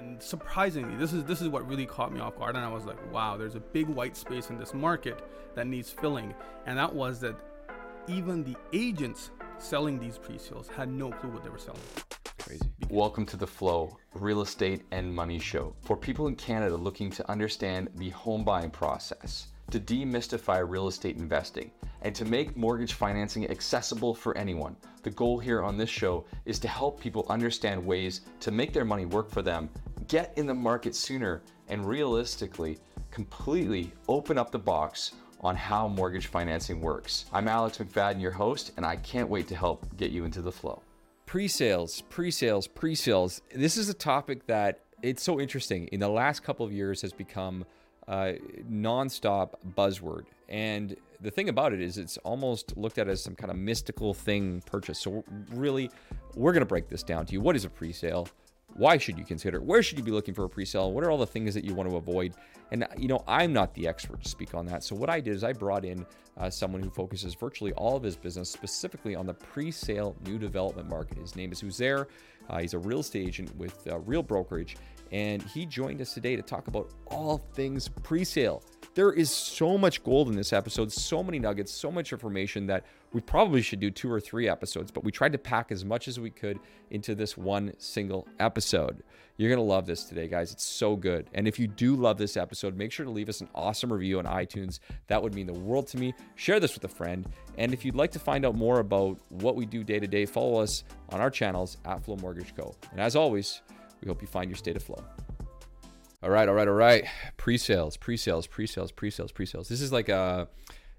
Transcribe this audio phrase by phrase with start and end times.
[0.00, 2.86] And surprisingly, this is this is what really caught me off guard, and I was
[2.86, 5.22] like, wow, there's a big white space in this market
[5.54, 6.34] that needs filling,
[6.64, 7.36] and that was that
[8.08, 11.82] even the agents selling these pre-sales had no clue what they were selling.
[12.38, 12.64] Crazy.
[12.88, 17.30] Welcome to the Flow Real Estate and Money Show for people in Canada looking to
[17.30, 21.70] understand the home buying process, to demystify real estate investing,
[22.00, 24.74] and to make mortgage financing accessible for anyone.
[25.02, 28.84] The goal here on this show is to help people understand ways to make their
[28.84, 29.68] money work for them,
[30.10, 32.76] get in the market sooner, and realistically,
[33.12, 37.26] completely open up the box on how mortgage financing works.
[37.32, 40.50] I'm Alex McFadden, your host, and I can't wait to help get you into the
[40.50, 40.82] flow.
[41.26, 43.40] Pre-sales, pre-sales, pre-sales.
[43.54, 45.86] This is a topic that it's so interesting.
[45.92, 47.64] In the last couple of years, has become
[48.08, 48.36] a
[48.68, 53.52] nonstop buzzword, and the thing about it is, it's almost looked at as some kind
[53.52, 54.98] of mystical thing purchase.
[54.98, 55.22] So
[55.52, 55.88] really,
[56.34, 57.40] we're going to break this down to you.
[57.40, 58.26] What is a pre-sale?
[58.74, 59.60] Why should you consider?
[59.60, 60.92] Where should you be looking for a pre-sale?
[60.92, 62.34] What are all the things that you want to avoid?
[62.72, 64.84] And you know, I'm not the expert to speak on that.
[64.84, 66.06] So what I did is I brought in
[66.38, 70.88] uh, someone who focuses virtually all of his business specifically on the pre-sale new development
[70.88, 71.18] market.
[71.18, 72.06] His name is Uzair.
[72.48, 74.76] Uh, he's a real estate agent with uh, Real Brokerage,
[75.12, 78.62] and he joined us today to talk about all things pre-sale.
[78.94, 82.84] There is so much gold in this episode, so many nuggets, so much information that
[83.12, 86.08] we probably should do two or three episodes, but we tried to pack as much
[86.08, 86.58] as we could
[86.90, 89.04] into this one single episode.
[89.36, 90.52] You're going to love this today, guys.
[90.52, 91.30] It's so good.
[91.34, 94.18] And if you do love this episode, make sure to leave us an awesome review
[94.18, 94.80] on iTunes.
[95.06, 96.12] That would mean the world to me.
[96.34, 97.28] Share this with a friend.
[97.58, 100.26] And if you'd like to find out more about what we do day to day,
[100.26, 102.74] follow us on our channels at Flow Mortgage Co.
[102.90, 103.62] And as always,
[104.02, 105.02] we hope you find your state of flow.
[106.22, 107.06] All right, all right, all right.
[107.38, 109.68] Pre-sales, pre-sales, pre-sales, pre-sales, pre-sales.
[109.68, 110.48] This is like a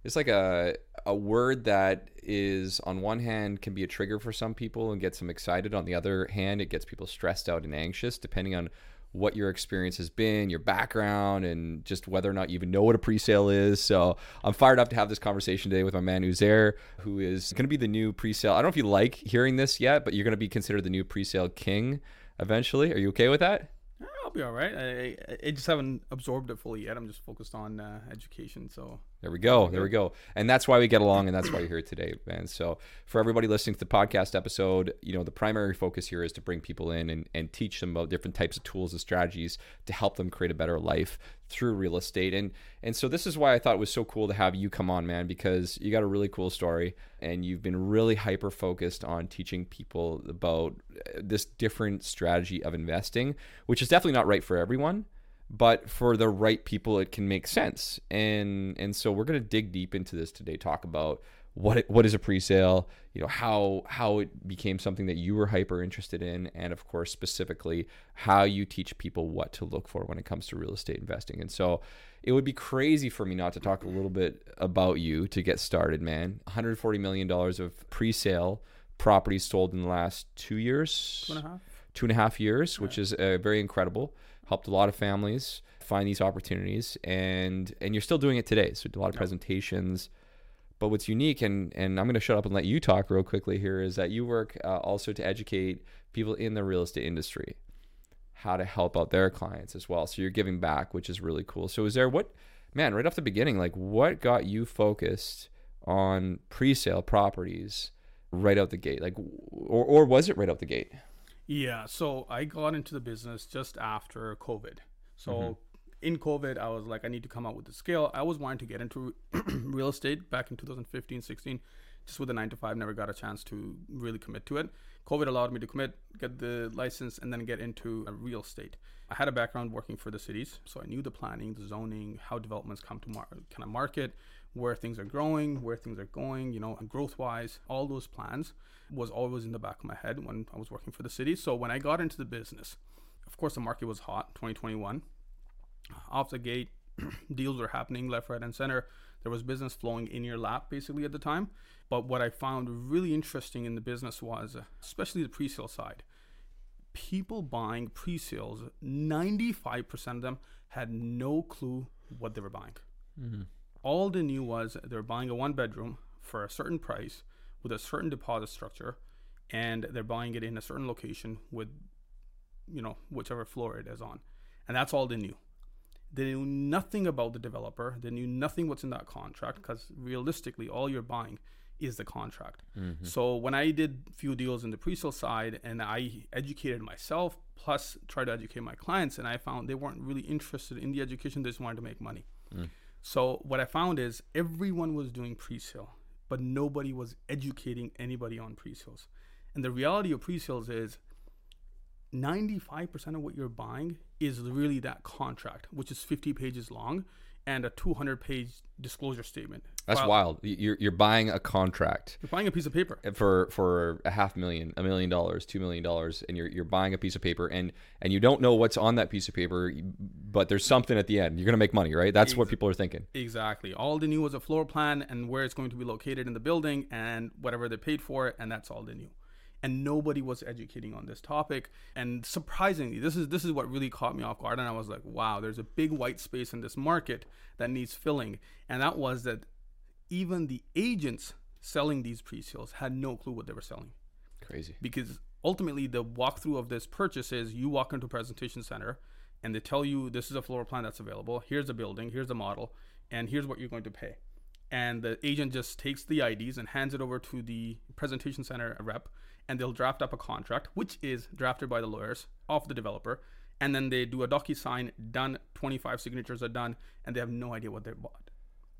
[0.03, 4.33] it's like a a word that is on one hand can be a trigger for
[4.33, 5.75] some people and gets them excited.
[5.75, 8.69] On the other hand, it gets people stressed out and anxious depending on
[9.11, 12.81] what your experience has been, your background, and just whether or not you even know
[12.81, 13.79] what a pre-sale is.
[13.79, 17.53] So I'm fired up to have this conversation today with my man Uzair, who is
[17.53, 18.53] going to be the new pre-sale.
[18.53, 20.83] I don't know if you like hearing this yet, but you're going to be considered
[20.83, 21.99] the new pre-sale king
[22.39, 22.91] eventually.
[22.93, 23.71] Are you okay with that?
[24.01, 24.73] Uh, Be all right.
[24.73, 26.95] I, I just haven't absorbed it fully yet.
[26.95, 28.69] I'm just focused on uh, education.
[28.69, 29.69] So there we go.
[29.69, 30.13] There we go.
[30.35, 32.47] And that's why we get along, and that's why you're here today, man.
[32.47, 36.31] So for everybody listening to the podcast episode, you know the primary focus here is
[36.33, 39.57] to bring people in and, and teach them about different types of tools and strategies
[39.85, 41.19] to help them create a better life
[41.49, 42.33] through real estate.
[42.33, 44.69] And and so this is why I thought it was so cool to have you
[44.69, 48.49] come on, man, because you got a really cool story and you've been really hyper
[48.49, 53.35] focused on teaching people about uh, this different strategy of investing,
[53.67, 55.05] which is definitely not right for everyone
[55.51, 57.99] but for the right people it can make sense.
[58.09, 61.21] And and so we're going to dig deep into this today talk about
[61.53, 65.35] what it, what is a pre-sale you know how how it became something that you
[65.35, 69.89] were hyper interested in and of course specifically how you teach people what to look
[69.89, 71.41] for when it comes to real estate investing.
[71.41, 71.81] And so
[72.23, 75.41] it would be crazy for me not to talk a little bit about you to
[75.41, 76.39] get started man.
[76.45, 78.61] 140 million dollars of pre-sale
[78.97, 81.25] properties sold in the last two years.
[81.27, 84.13] Two and a half two and a half years which is uh, very incredible.
[84.47, 88.73] Helped a lot of families find these opportunities and and you're still doing it today
[88.73, 90.09] so a lot of presentations.
[90.79, 93.23] But what's unique and and i'm going to shut up and let you talk real
[93.23, 97.05] quickly here is that you work uh, also to educate people in the real estate
[97.05, 97.55] industry
[98.33, 100.07] how to help out their clients as well.
[100.07, 101.67] So you're giving back which is really cool.
[101.67, 102.33] So Uzair what
[102.73, 105.49] man right off the beginning like what got you focused
[105.85, 107.91] on pre-sale properties
[108.31, 109.01] right out the gate?
[109.01, 110.91] Like or, or was it right out the gate
[111.51, 114.77] yeah, so I got into the business just after COVID.
[115.17, 115.51] So mm-hmm.
[116.01, 118.09] in COVID, I was like, I need to come out with the scale.
[118.13, 119.13] I was wanting to get into
[119.47, 121.59] real estate back in 2015, 16,
[122.05, 124.69] just with a nine to five, never got a chance to really commit to it.
[125.05, 128.77] COVID allowed me to commit, get the license, and then get into real estate.
[129.09, 132.21] I had a background working for the cities, so I knew the planning, the zoning,
[132.23, 134.15] how developments come to mar- kind of market,
[134.53, 138.53] where things are growing, where things are going, you know, growth wise, all those plans
[138.91, 141.35] was always in the back of my head when I was working for the city.
[141.35, 142.75] So when I got into the business,
[143.25, 145.03] of course, the market was hot, 2021.
[146.11, 146.69] Off the gate,
[147.33, 148.87] deals were happening left, right, and center.
[149.23, 151.49] There was business flowing in your lap basically at the time.
[151.89, 156.03] But what I found really interesting in the business was, especially the pre sale side,
[156.93, 160.39] people buying pre sales, 95% of them
[160.69, 161.87] had no clue
[162.19, 162.75] what they were buying.
[163.19, 163.41] Mm-hmm
[163.83, 167.23] all they knew was they're buying a one bedroom for a certain price
[167.63, 168.97] with a certain deposit structure
[169.51, 171.69] and they're buying it in a certain location with
[172.71, 174.19] you know whichever floor it is on.
[174.67, 175.35] And that's all they knew.
[176.13, 177.97] They knew nothing about the developer.
[177.99, 181.39] They knew nothing what's in that contract because realistically all you're buying
[181.79, 182.63] is the contract.
[182.77, 183.05] Mm-hmm.
[183.05, 187.97] So when I did few deals in the pre-sale side and I educated myself plus
[188.07, 191.43] try to educate my clients and I found they weren't really interested in the education,
[191.43, 192.25] they just wanted to make money.
[192.55, 192.69] Mm.
[193.01, 195.95] So what I found is everyone was doing pre-sale,
[196.29, 199.07] but nobody was educating anybody on pre-sales.
[199.55, 200.97] And the reality of pre-sales is
[202.13, 207.05] 95% of what you're buying is really that contract, which is 50 pages long
[207.45, 208.49] and a 200 page
[208.79, 209.63] disclosure statement.
[209.85, 210.39] That's File- wild.
[210.41, 212.99] You're you're buying a contract You're buying a piece of paper.
[213.13, 216.93] for for a half million, a million dollars, two million dollars, and you're you're buying
[216.93, 217.71] a piece of paper, and
[218.01, 219.71] and you don't know what's on that piece of paper,
[220.31, 221.39] but there's something at the end.
[221.39, 222.13] You're gonna make money, right?
[222.13, 223.05] That's what people are thinking.
[223.13, 223.73] Exactly.
[223.73, 226.33] All they knew was a floor plan and where it's going to be located in
[226.33, 229.09] the building and whatever they paid for it, and that's all they knew.
[229.63, 231.69] And nobody was educating on this topic.
[231.95, 234.57] And surprisingly, this is this is what really caught me off guard.
[234.57, 237.25] And I was like, wow, there's a big white space in this market
[237.57, 238.39] that needs filling.
[238.67, 239.43] And that was that
[240.09, 243.91] even the agents selling these pre-sales had no clue what they were selling
[244.41, 244.75] Crazy.
[244.81, 248.99] because ultimately the walkthrough of this purchase is you walk into a presentation center
[249.43, 252.29] and they tell you this is a floor plan that's available here's a building here's
[252.29, 252.73] a model
[253.11, 254.15] and here's what you're going to pay
[254.71, 258.75] and the agent just takes the ids and hands it over to the presentation center
[258.79, 259.07] rep
[259.51, 263.19] and they'll draft up a contract which is drafted by the lawyers of the developer
[263.59, 267.53] and then they do a DocuSign done 25 signatures are done and they have no
[267.53, 268.29] idea what they bought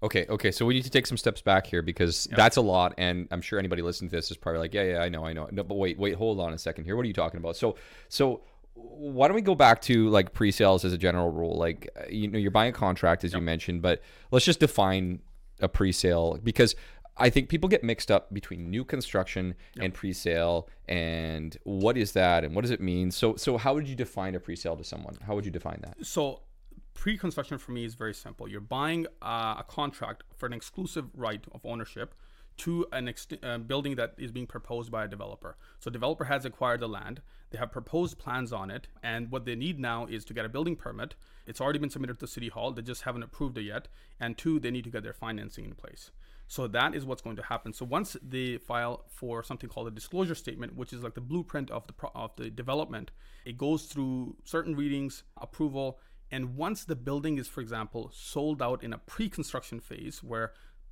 [0.03, 0.50] Okay, okay.
[0.50, 3.39] So we need to take some steps back here because that's a lot, and I'm
[3.39, 5.47] sure anybody listening to this is probably like, yeah, yeah, I know, I know.
[5.51, 6.95] No, but wait, wait, hold on a second here.
[6.95, 7.56] What are you talking about?
[7.56, 7.75] So,
[8.09, 8.41] so
[8.73, 11.56] why don't we go back to like pre-sales as a general rule?
[11.56, 14.01] Like, uh, you know, you're buying a contract as you mentioned, but
[14.31, 15.19] let's just define
[15.59, 16.75] a pre-sale because
[17.21, 22.44] I think people get mixed up between new construction and pre-sale, and what is that,
[22.44, 23.12] and what does it mean?
[23.12, 25.18] So, so how would you define a pre-sale to someone?
[25.27, 26.03] How would you define that?
[26.06, 26.41] So,
[26.95, 28.47] pre-construction for me is very simple.
[28.47, 32.15] You're buying uh, a contract for an exclusive right of ownership
[32.57, 35.57] to an ex- uh, building that is being proposed by a developer.
[35.79, 37.21] So, developer has acquired the land.
[37.51, 40.50] They have proposed plans on it, and what they need now is to get a
[40.50, 41.13] building permit.
[41.45, 42.71] It's already been submitted to City Hall.
[42.71, 43.88] They just haven't approved it yet.
[44.19, 46.12] And two, they need to get their financing in place.
[46.51, 47.71] So that is what's going to happen.
[47.71, 51.71] So once they file for something called a disclosure statement, which is like the blueprint
[51.71, 53.12] of the pro- of the development,
[53.45, 55.98] it goes through certain readings, approval,
[56.30, 60.51] and once the building is, for example, sold out in a pre-construction phase, where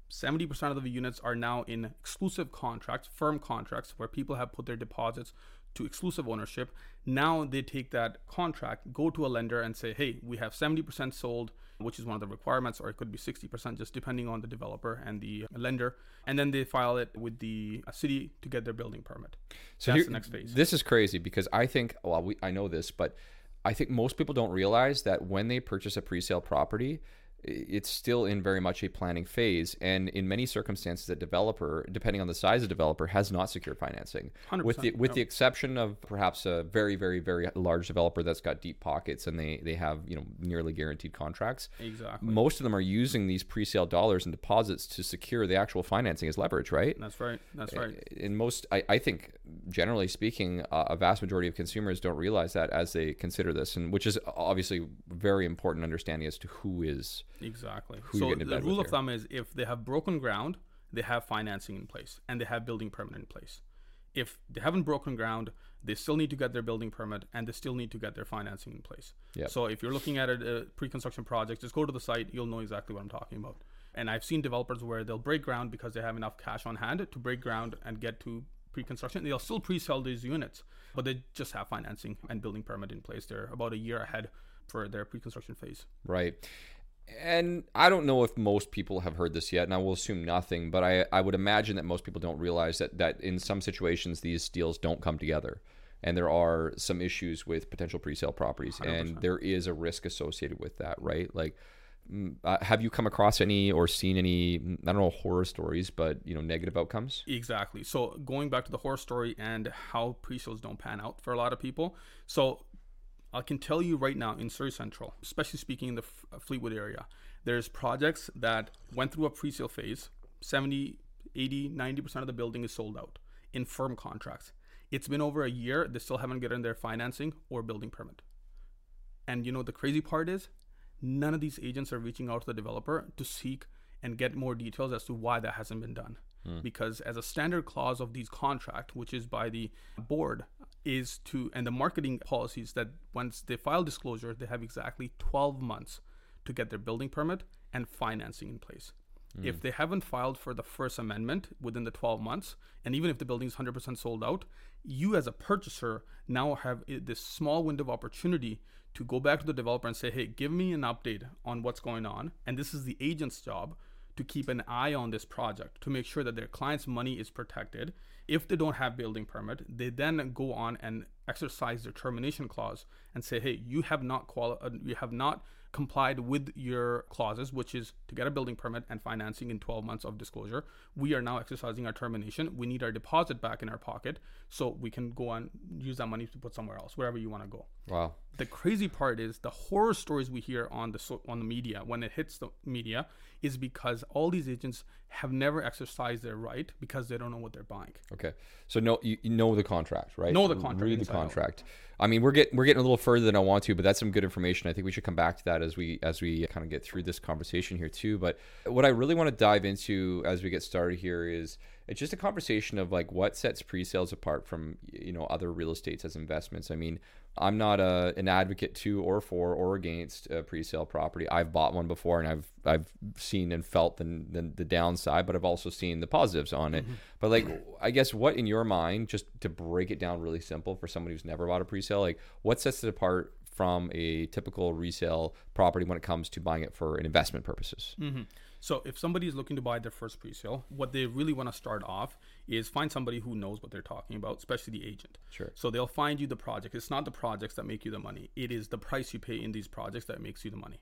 [0.10, 4.66] 70% of the units are now in exclusive contracts, firm contracts, where people have put
[4.66, 5.34] their deposits
[5.76, 6.72] to exclusive ownership.
[7.06, 11.14] Now they take that contract, go to a lender, and say, "Hey, we have 70%
[11.14, 14.42] sold." Which is one of the requirements, or it could be 60%, just depending on
[14.42, 15.96] the developer and the lender.
[16.28, 19.36] And then they file it with the uh, city to get their building permit.
[19.78, 20.54] So That's here- the next phase.
[20.54, 23.16] This is crazy because I think, well, we, I know this, but
[23.66, 27.00] I think most people don't realize that when they purchase a pre-sale property, i-
[27.44, 32.22] it's still in very much a planning phase, and in many circumstances, a developer, depending
[32.22, 34.32] on the size of developer, has not secured financing.
[34.52, 35.16] With the 100%, with yeah.
[35.16, 39.40] the exception of perhaps a very, very, very large developer that's got deep pockets and
[39.40, 41.70] they they have you know nearly guaranteed contracts.
[41.80, 42.28] Exactly.
[42.28, 46.28] Most of them are using these pre-sale dollars and deposits to secure the actual financing
[46.30, 47.00] as leverage, right?
[47.00, 47.40] That's right.
[47.54, 48.02] That's right.
[48.12, 49.32] in most I, I think
[49.70, 53.76] generally speaking uh, a vast majority of consumers don't realize that as they consider this
[53.76, 58.00] and which is obviously very important understanding as to who is Exactly.
[58.14, 58.92] you're so the rule of here.
[58.92, 60.58] thumb is if they have broken ground,
[60.92, 63.62] they have financing in place and they have building permit in place.
[64.16, 65.52] If they haven't broken ground,
[65.84, 68.26] they still need to get their building permit and they still need to get their
[68.26, 69.14] financing in place.
[69.36, 69.50] Yep.
[69.50, 72.30] So if you're looking at a, a pre-construction project, just go to the site.
[72.32, 73.58] You'll know exactly what I'm talking about.
[73.96, 77.08] And I've seen developers where they'll break ground because they have enough cash on hand
[77.12, 79.24] to break ground and get to pre-construction.
[79.24, 80.64] They'll still pre-sell these units,
[80.96, 83.26] but they just have financing and building permit in place.
[83.26, 84.30] They're about a year ahead
[84.68, 85.86] for their pre-construction phase.
[86.06, 86.48] right
[87.22, 90.24] and i don't know if most people have heard this yet and i will assume
[90.24, 93.62] nothing but i, I would imagine that most people don't realize that, that in some
[93.62, 95.62] situations these deals don't come together
[96.02, 100.60] and there are some issues with potential pre-sale properties and there is a risk associated
[100.60, 101.56] with that right like
[102.12, 105.44] mm, uh, have you come across any or seen any mm, i don't know horror
[105.44, 107.84] stories but you know negative outcomes Exactly.
[107.84, 111.38] So going back to the horror story and how pre-sales don't pan out for a
[111.38, 111.96] lot of people.
[112.28, 112.66] So
[113.34, 116.40] I can tell you right now in Surrey Central, especially speaking in the F- uh,
[116.40, 117.06] Fleetwood area,
[117.44, 120.10] there's projects that went through a pre-sale phase.
[120.42, 120.98] 70,
[121.36, 123.20] 80, 90% of the building is sold out
[123.54, 124.52] in firm contracts.
[124.92, 125.88] It's been over a year.
[125.88, 128.22] They still haven't gotten their financing or building permit.
[129.28, 130.50] And you know the crazy part is
[131.02, 133.66] none of these agents are reaching out to the developer to seek
[134.02, 136.18] and get more details as to why that hasn't been done.
[136.64, 140.46] Because as a standard clause of these contract, which is by the board,
[140.86, 145.62] is to and the marketing policies that once they file disclosure, they have exactly 12
[145.62, 146.02] months
[146.46, 147.44] to get their building permit
[147.74, 148.92] and financing in place.
[149.36, 149.46] Hmm.
[149.46, 153.18] If they haven't filed for the first amendment within the 12 months, and even if
[153.18, 154.46] the building is 100% sold out,
[154.84, 158.62] you as a purchaser now have this small window of opportunity
[158.94, 161.80] to go back to the developer and say, hey, give me an update on what's
[161.80, 162.32] going on.
[162.46, 163.76] And this is the agent's job
[164.20, 167.30] to keep an eye on this project to make sure that their client's money is
[167.30, 167.94] protected.
[168.28, 172.86] If they don't have building permit, they then go on and exercise their termination clause
[173.16, 177.54] and say, "Hey, you have not quali- uh, you have not complied with your clauses,
[177.54, 180.66] which is to get a building permit and financing in 12 months of disclosure.
[180.96, 182.58] We are now exercising our termination.
[182.58, 186.08] We need our deposit back in our pocket so we can go and use that
[186.08, 188.16] money to put somewhere else, wherever you want to go." Wow.
[188.38, 191.84] the crazy part is the horror stories we hear on the so- on the media
[191.84, 193.06] when it hits the media
[193.42, 197.52] is because all these agents have never exercised their right because they don't know what
[197.54, 197.94] they're buying.
[198.14, 198.34] Okay.
[198.68, 200.34] So no, you, you know the contract, right?
[200.34, 201.22] Know the contract Read the inside out.
[201.22, 201.64] contract.
[202.00, 204.00] I mean, we're getting we're getting a little further than I want to, but that's
[204.00, 204.70] some good information.
[204.70, 206.84] I think we should come back to that as we as we kind of get
[206.86, 208.18] through this conversation here too.
[208.18, 212.00] But what I really want to dive into as we get started here is it's
[212.00, 216.06] just a conversation of like what sets pre-sales apart from you know other real estates
[216.06, 216.72] as investments.
[216.72, 217.00] I mean,
[217.38, 221.30] I'm not a, an advocate to or for or against a pre-sale property.
[221.30, 225.36] I've bought one before and I've I've seen and felt the, the, the downside, but
[225.36, 226.84] I've also seen the positives on it.
[226.84, 226.94] Mm-hmm.
[227.20, 230.76] But like, I guess what in your mind, just to break it down really simple
[230.76, 234.74] for somebody who's never bought a pre-sale, like what sets it apart from a typical
[234.74, 237.96] resale property when it comes to buying it for an investment purposes?
[238.00, 238.24] Mm-hmm.
[238.60, 241.54] So if somebody is looking to buy their first pre-sale, what they really want to
[241.54, 245.18] start off is find somebody who knows what they're talking about, especially the agent.
[245.30, 245.52] Sure.
[245.56, 246.76] So they'll find you the project.
[246.76, 248.30] It's not the projects that make you the money.
[248.36, 250.82] It is the price you pay in these projects that makes you the money.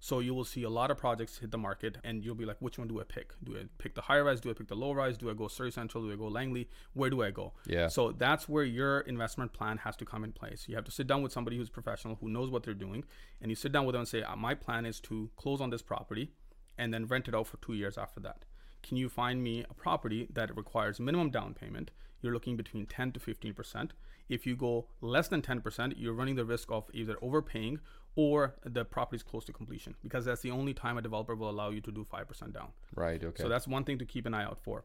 [0.00, 2.58] So you will see a lot of projects hit the market, and you'll be like,
[2.60, 3.32] which one do I pick?
[3.42, 4.38] Do I pick the high rise?
[4.38, 5.16] Do I pick the low rise?
[5.16, 6.04] Do I go Surrey Central?
[6.04, 6.68] Do I go Langley?
[6.92, 7.54] Where do I go?
[7.66, 7.88] Yeah.
[7.88, 10.66] So that's where your investment plan has to come in place.
[10.68, 13.04] You have to sit down with somebody who's professional, who knows what they're doing,
[13.40, 15.70] and you sit down with them and say, "Uh, my plan is to close on
[15.70, 16.32] this property
[16.78, 18.44] and then rent it out for two years after that.
[18.82, 21.90] Can you find me a property that requires minimum down payment?
[22.20, 23.90] You're looking between 10 to 15%.
[24.28, 27.80] If you go less than 10%, you're running the risk of either overpaying
[28.16, 31.50] or the property is close to completion because that's the only time a developer will
[31.50, 32.68] allow you to do 5% down.
[32.94, 33.22] Right.
[33.22, 33.42] Okay.
[33.42, 34.84] So that's one thing to keep an eye out for.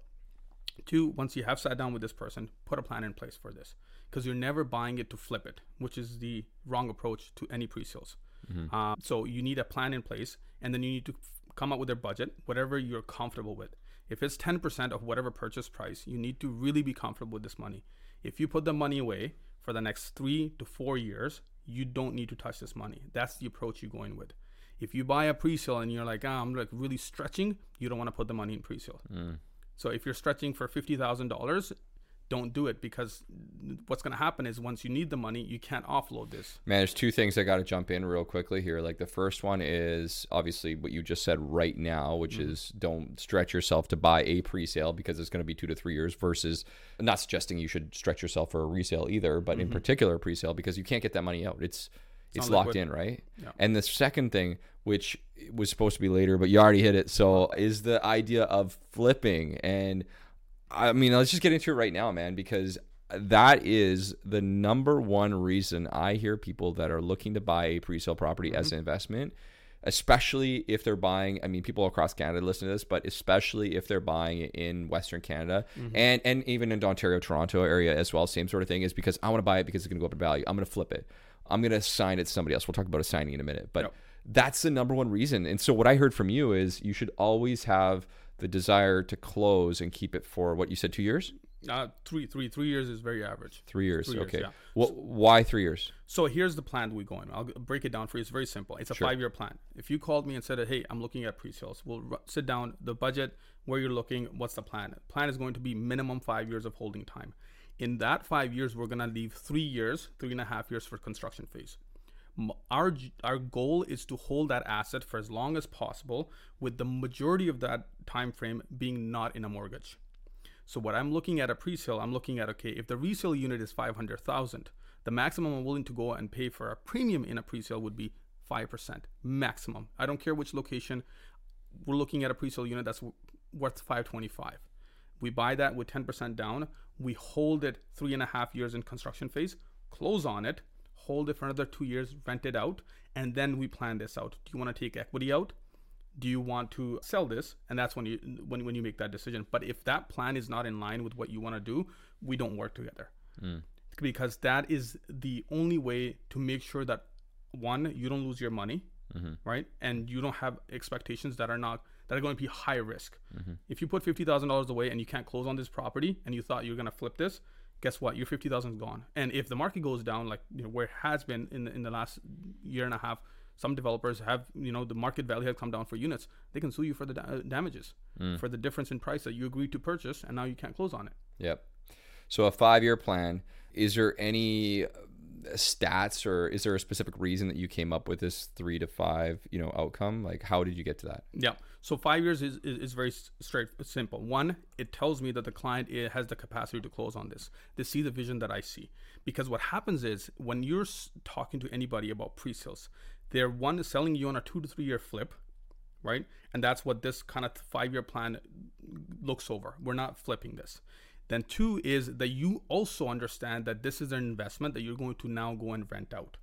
[0.86, 3.52] Two, once you have sat down with this person, put a plan in place for
[3.52, 3.76] this
[4.10, 7.68] because you're never buying it to flip it, which is the wrong approach to any
[7.68, 8.16] pre-sales.
[8.72, 11.14] Uh, so you need a plan in place, and then you need to
[11.60, 13.76] come up with a budget, whatever you're comfortable with.
[14.08, 17.60] If it's 10% of whatever purchase price, you need to really be comfortable with this
[17.60, 17.84] money.
[18.24, 22.16] If you put the money away for the next three to four years, you don't
[22.16, 23.02] need to touch this money.
[23.14, 24.32] That's the approach you're going with.
[24.80, 27.98] If you buy a pre-sale and you're like, ah, I'm like really stretching, you don't
[27.98, 29.02] want to put the money in pre-sale.
[29.76, 31.74] So if you're stretching for fifty thousand dollars,
[32.30, 33.24] don't do it because
[33.88, 36.60] what's going to happen is once you need the money, you can't offload this.
[36.66, 38.82] Man, there's two things I got to jump in real quickly here.
[38.82, 42.52] Like the first one is obviously what you just said right now, which mm-hmm.
[42.52, 45.76] is don't stretch yourself to buy a pre-sale because it's going to be two to
[45.76, 46.14] three years.
[46.14, 46.66] Versus,
[47.00, 49.74] not suggesting you should stretch yourself for a resale either, but in mm-hmm.
[49.74, 51.58] particular a pre-sale because you can't get that money out.
[51.62, 51.90] It's
[52.34, 52.90] it's not locked liquid.
[52.90, 53.24] in, right?
[53.42, 53.52] Yeah.
[53.58, 55.18] And the second thing, which
[55.52, 57.56] was supposed to be later, but you already hit it, so uh-huh.
[57.58, 59.58] is the idea of flipping.
[59.58, 60.06] And
[60.72, 62.78] I mean, let's just get into it right now, man, because
[63.12, 67.80] that is the number one reason I hear people that are looking to buy a
[67.80, 68.76] pre-sale property as mm-hmm.
[68.76, 69.34] an investment,
[69.84, 71.40] especially if they're buying.
[71.44, 74.90] I mean, people across Canada listen to this, but especially if they're buying it in
[74.90, 75.96] Western Canada mm-hmm.
[75.96, 78.28] and and even in Ontario, Toronto area as well.
[78.28, 80.02] Same sort of thing is because I want to buy it because it's going to
[80.02, 80.44] go up in value.
[80.46, 81.08] I'm going to flip it.
[81.50, 82.68] I'm going to assign it to somebody else.
[82.68, 83.94] We'll talk about assigning in a minute, but Yep.
[84.26, 85.48] that's the number one reason.
[85.48, 88.06] And so what I heard from you is you should always have
[88.40, 91.34] the desire to close and keep it for what you said two years,
[91.68, 93.64] Uh, three, three, three years is very average.
[93.68, 94.08] three years.
[94.08, 94.40] Three years, okay.
[94.42, 94.52] yeah.
[94.82, 95.92] Wh- why three years?
[96.08, 97.30] So here's the plan we go in.
[97.32, 98.22] I'll break it down for you.
[98.22, 98.78] It's very simple.
[98.78, 99.58] It's a five-year plan.
[99.76, 102.78] If you called me and said, "Hey, I'm looking at pre-sales," we'll r- sit down,
[102.80, 104.96] the budget, where you're looking, what's the plan?
[105.10, 107.34] Plan is going to be minimum five years of holding time.
[107.78, 110.98] In that five years, we're gonna leave three years, three and a half years for
[110.98, 111.78] construction phase.
[112.72, 116.86] Our our goal is to hold that asset for as long as possible, with the
[116.86, 119.98] majority of that time frame being not in a mortgage.
[120.66, 123.60] So what I'm looking at a pre-sale, I'm looking at okay, if the resale unit
[123.62, 124.70] is five hundred thousand,
[125.04, 127.96] the maximum I'm willing to go and pay for a premium in a pre-sale would
[127.96, 128.14] be
[128.48, 129.90] five percent maximum.
[129.98, 131.04] I don't care which location.
[131.86, 133.04] We're looking at a pre-sale unit that's
[133.54, 134.60] worth five twenty-five.
[135.20, 136.68] We buy that with ten percent down.
[136.98, 139.56] We hold it three and a half years in construction phase,
[139.90, 140.62] close on it,
[141.10, 142.82] hold it for another two years, rent it out,
[143.16, 144.36] and then we plan this out.
[144.46, 145.54] Do you want to take equity out?
[146.18, 147.56] do you want to sell this?
[147.70, 148.18] And that's when you
[148.52, 149.46] when, when you make that decision.
[149.52, 151.88] But if that plan is not in line with what you want to do
[152.30, 153.06] we don't work together.
[153.42, 153.62] Mm.
[154.02, 157.06] Because that is the only way to make sure that
[157.52, 158.84] one you don't lose your money
[159.16, 159.34] mm-hmm.
[159.44, 159.66] right?
[159.82, 163.18] And you don't have expectations that are not that are going to be high risk.
[163.38, 163.54] Mm-hmm.
[163.68, 166.34] If you put fifty thousand dollars away and you can't close on this property, and
[166.36, 167.42] you thought you were going to flip this,
[167.82, 168.16] guess what?
[168.16, 169.06] Your fifty thousand is gone.
[169.16, 171.72] And if the market goes down, like you know where it has been in the,
[171.74, 172.20] in the last
[172.64, 173.20] year and a half,
[173.56, 176.28] some developers have you know the market value has come down for units.
[176.54, 177.94] They can sue you for the da- damages
[178.38, 180.94] for the difference in price that you agreed to purchase, and now you can't close
[180.94, 181.14] on it.
[181.38, 181.64] Yep.
[182.28, 183.44] So a five-year plan.
[183.74, 184.90] Is there any uh,
[185.54, 188.88] stats, or is there a specific reason that you came up with this three to
[188.88, 190.24] five, you know, outcome?
[190.24, 191.24] Like, how did you get to that?
[191.34, 191.54] Yeah.
[191.82, 194.22] So five years is, is, is very straight, simple.
[194.22, 197.50] One, it tells me that the client i- has the capacity to close on this.
[197.76, 198.90] They see the vision that I see.
[199.24, 200.86] Because what happens is when you're
[201.24, 202.90] talking to anybody about pre-sales,
[203.30, 205.34] they're one is selling you on a two to three year flip,
[206.04, 206.26] right?
[206.54, 208.40] And that's what this kind of five year plan
[209.22, 209.76] looks over.
[209.82, 210.82] We're not flipping this.
[211.30, 215.16] Then two is that you also understand that this is an investment that you're going
[215.16, 216.38] to now go and rent out.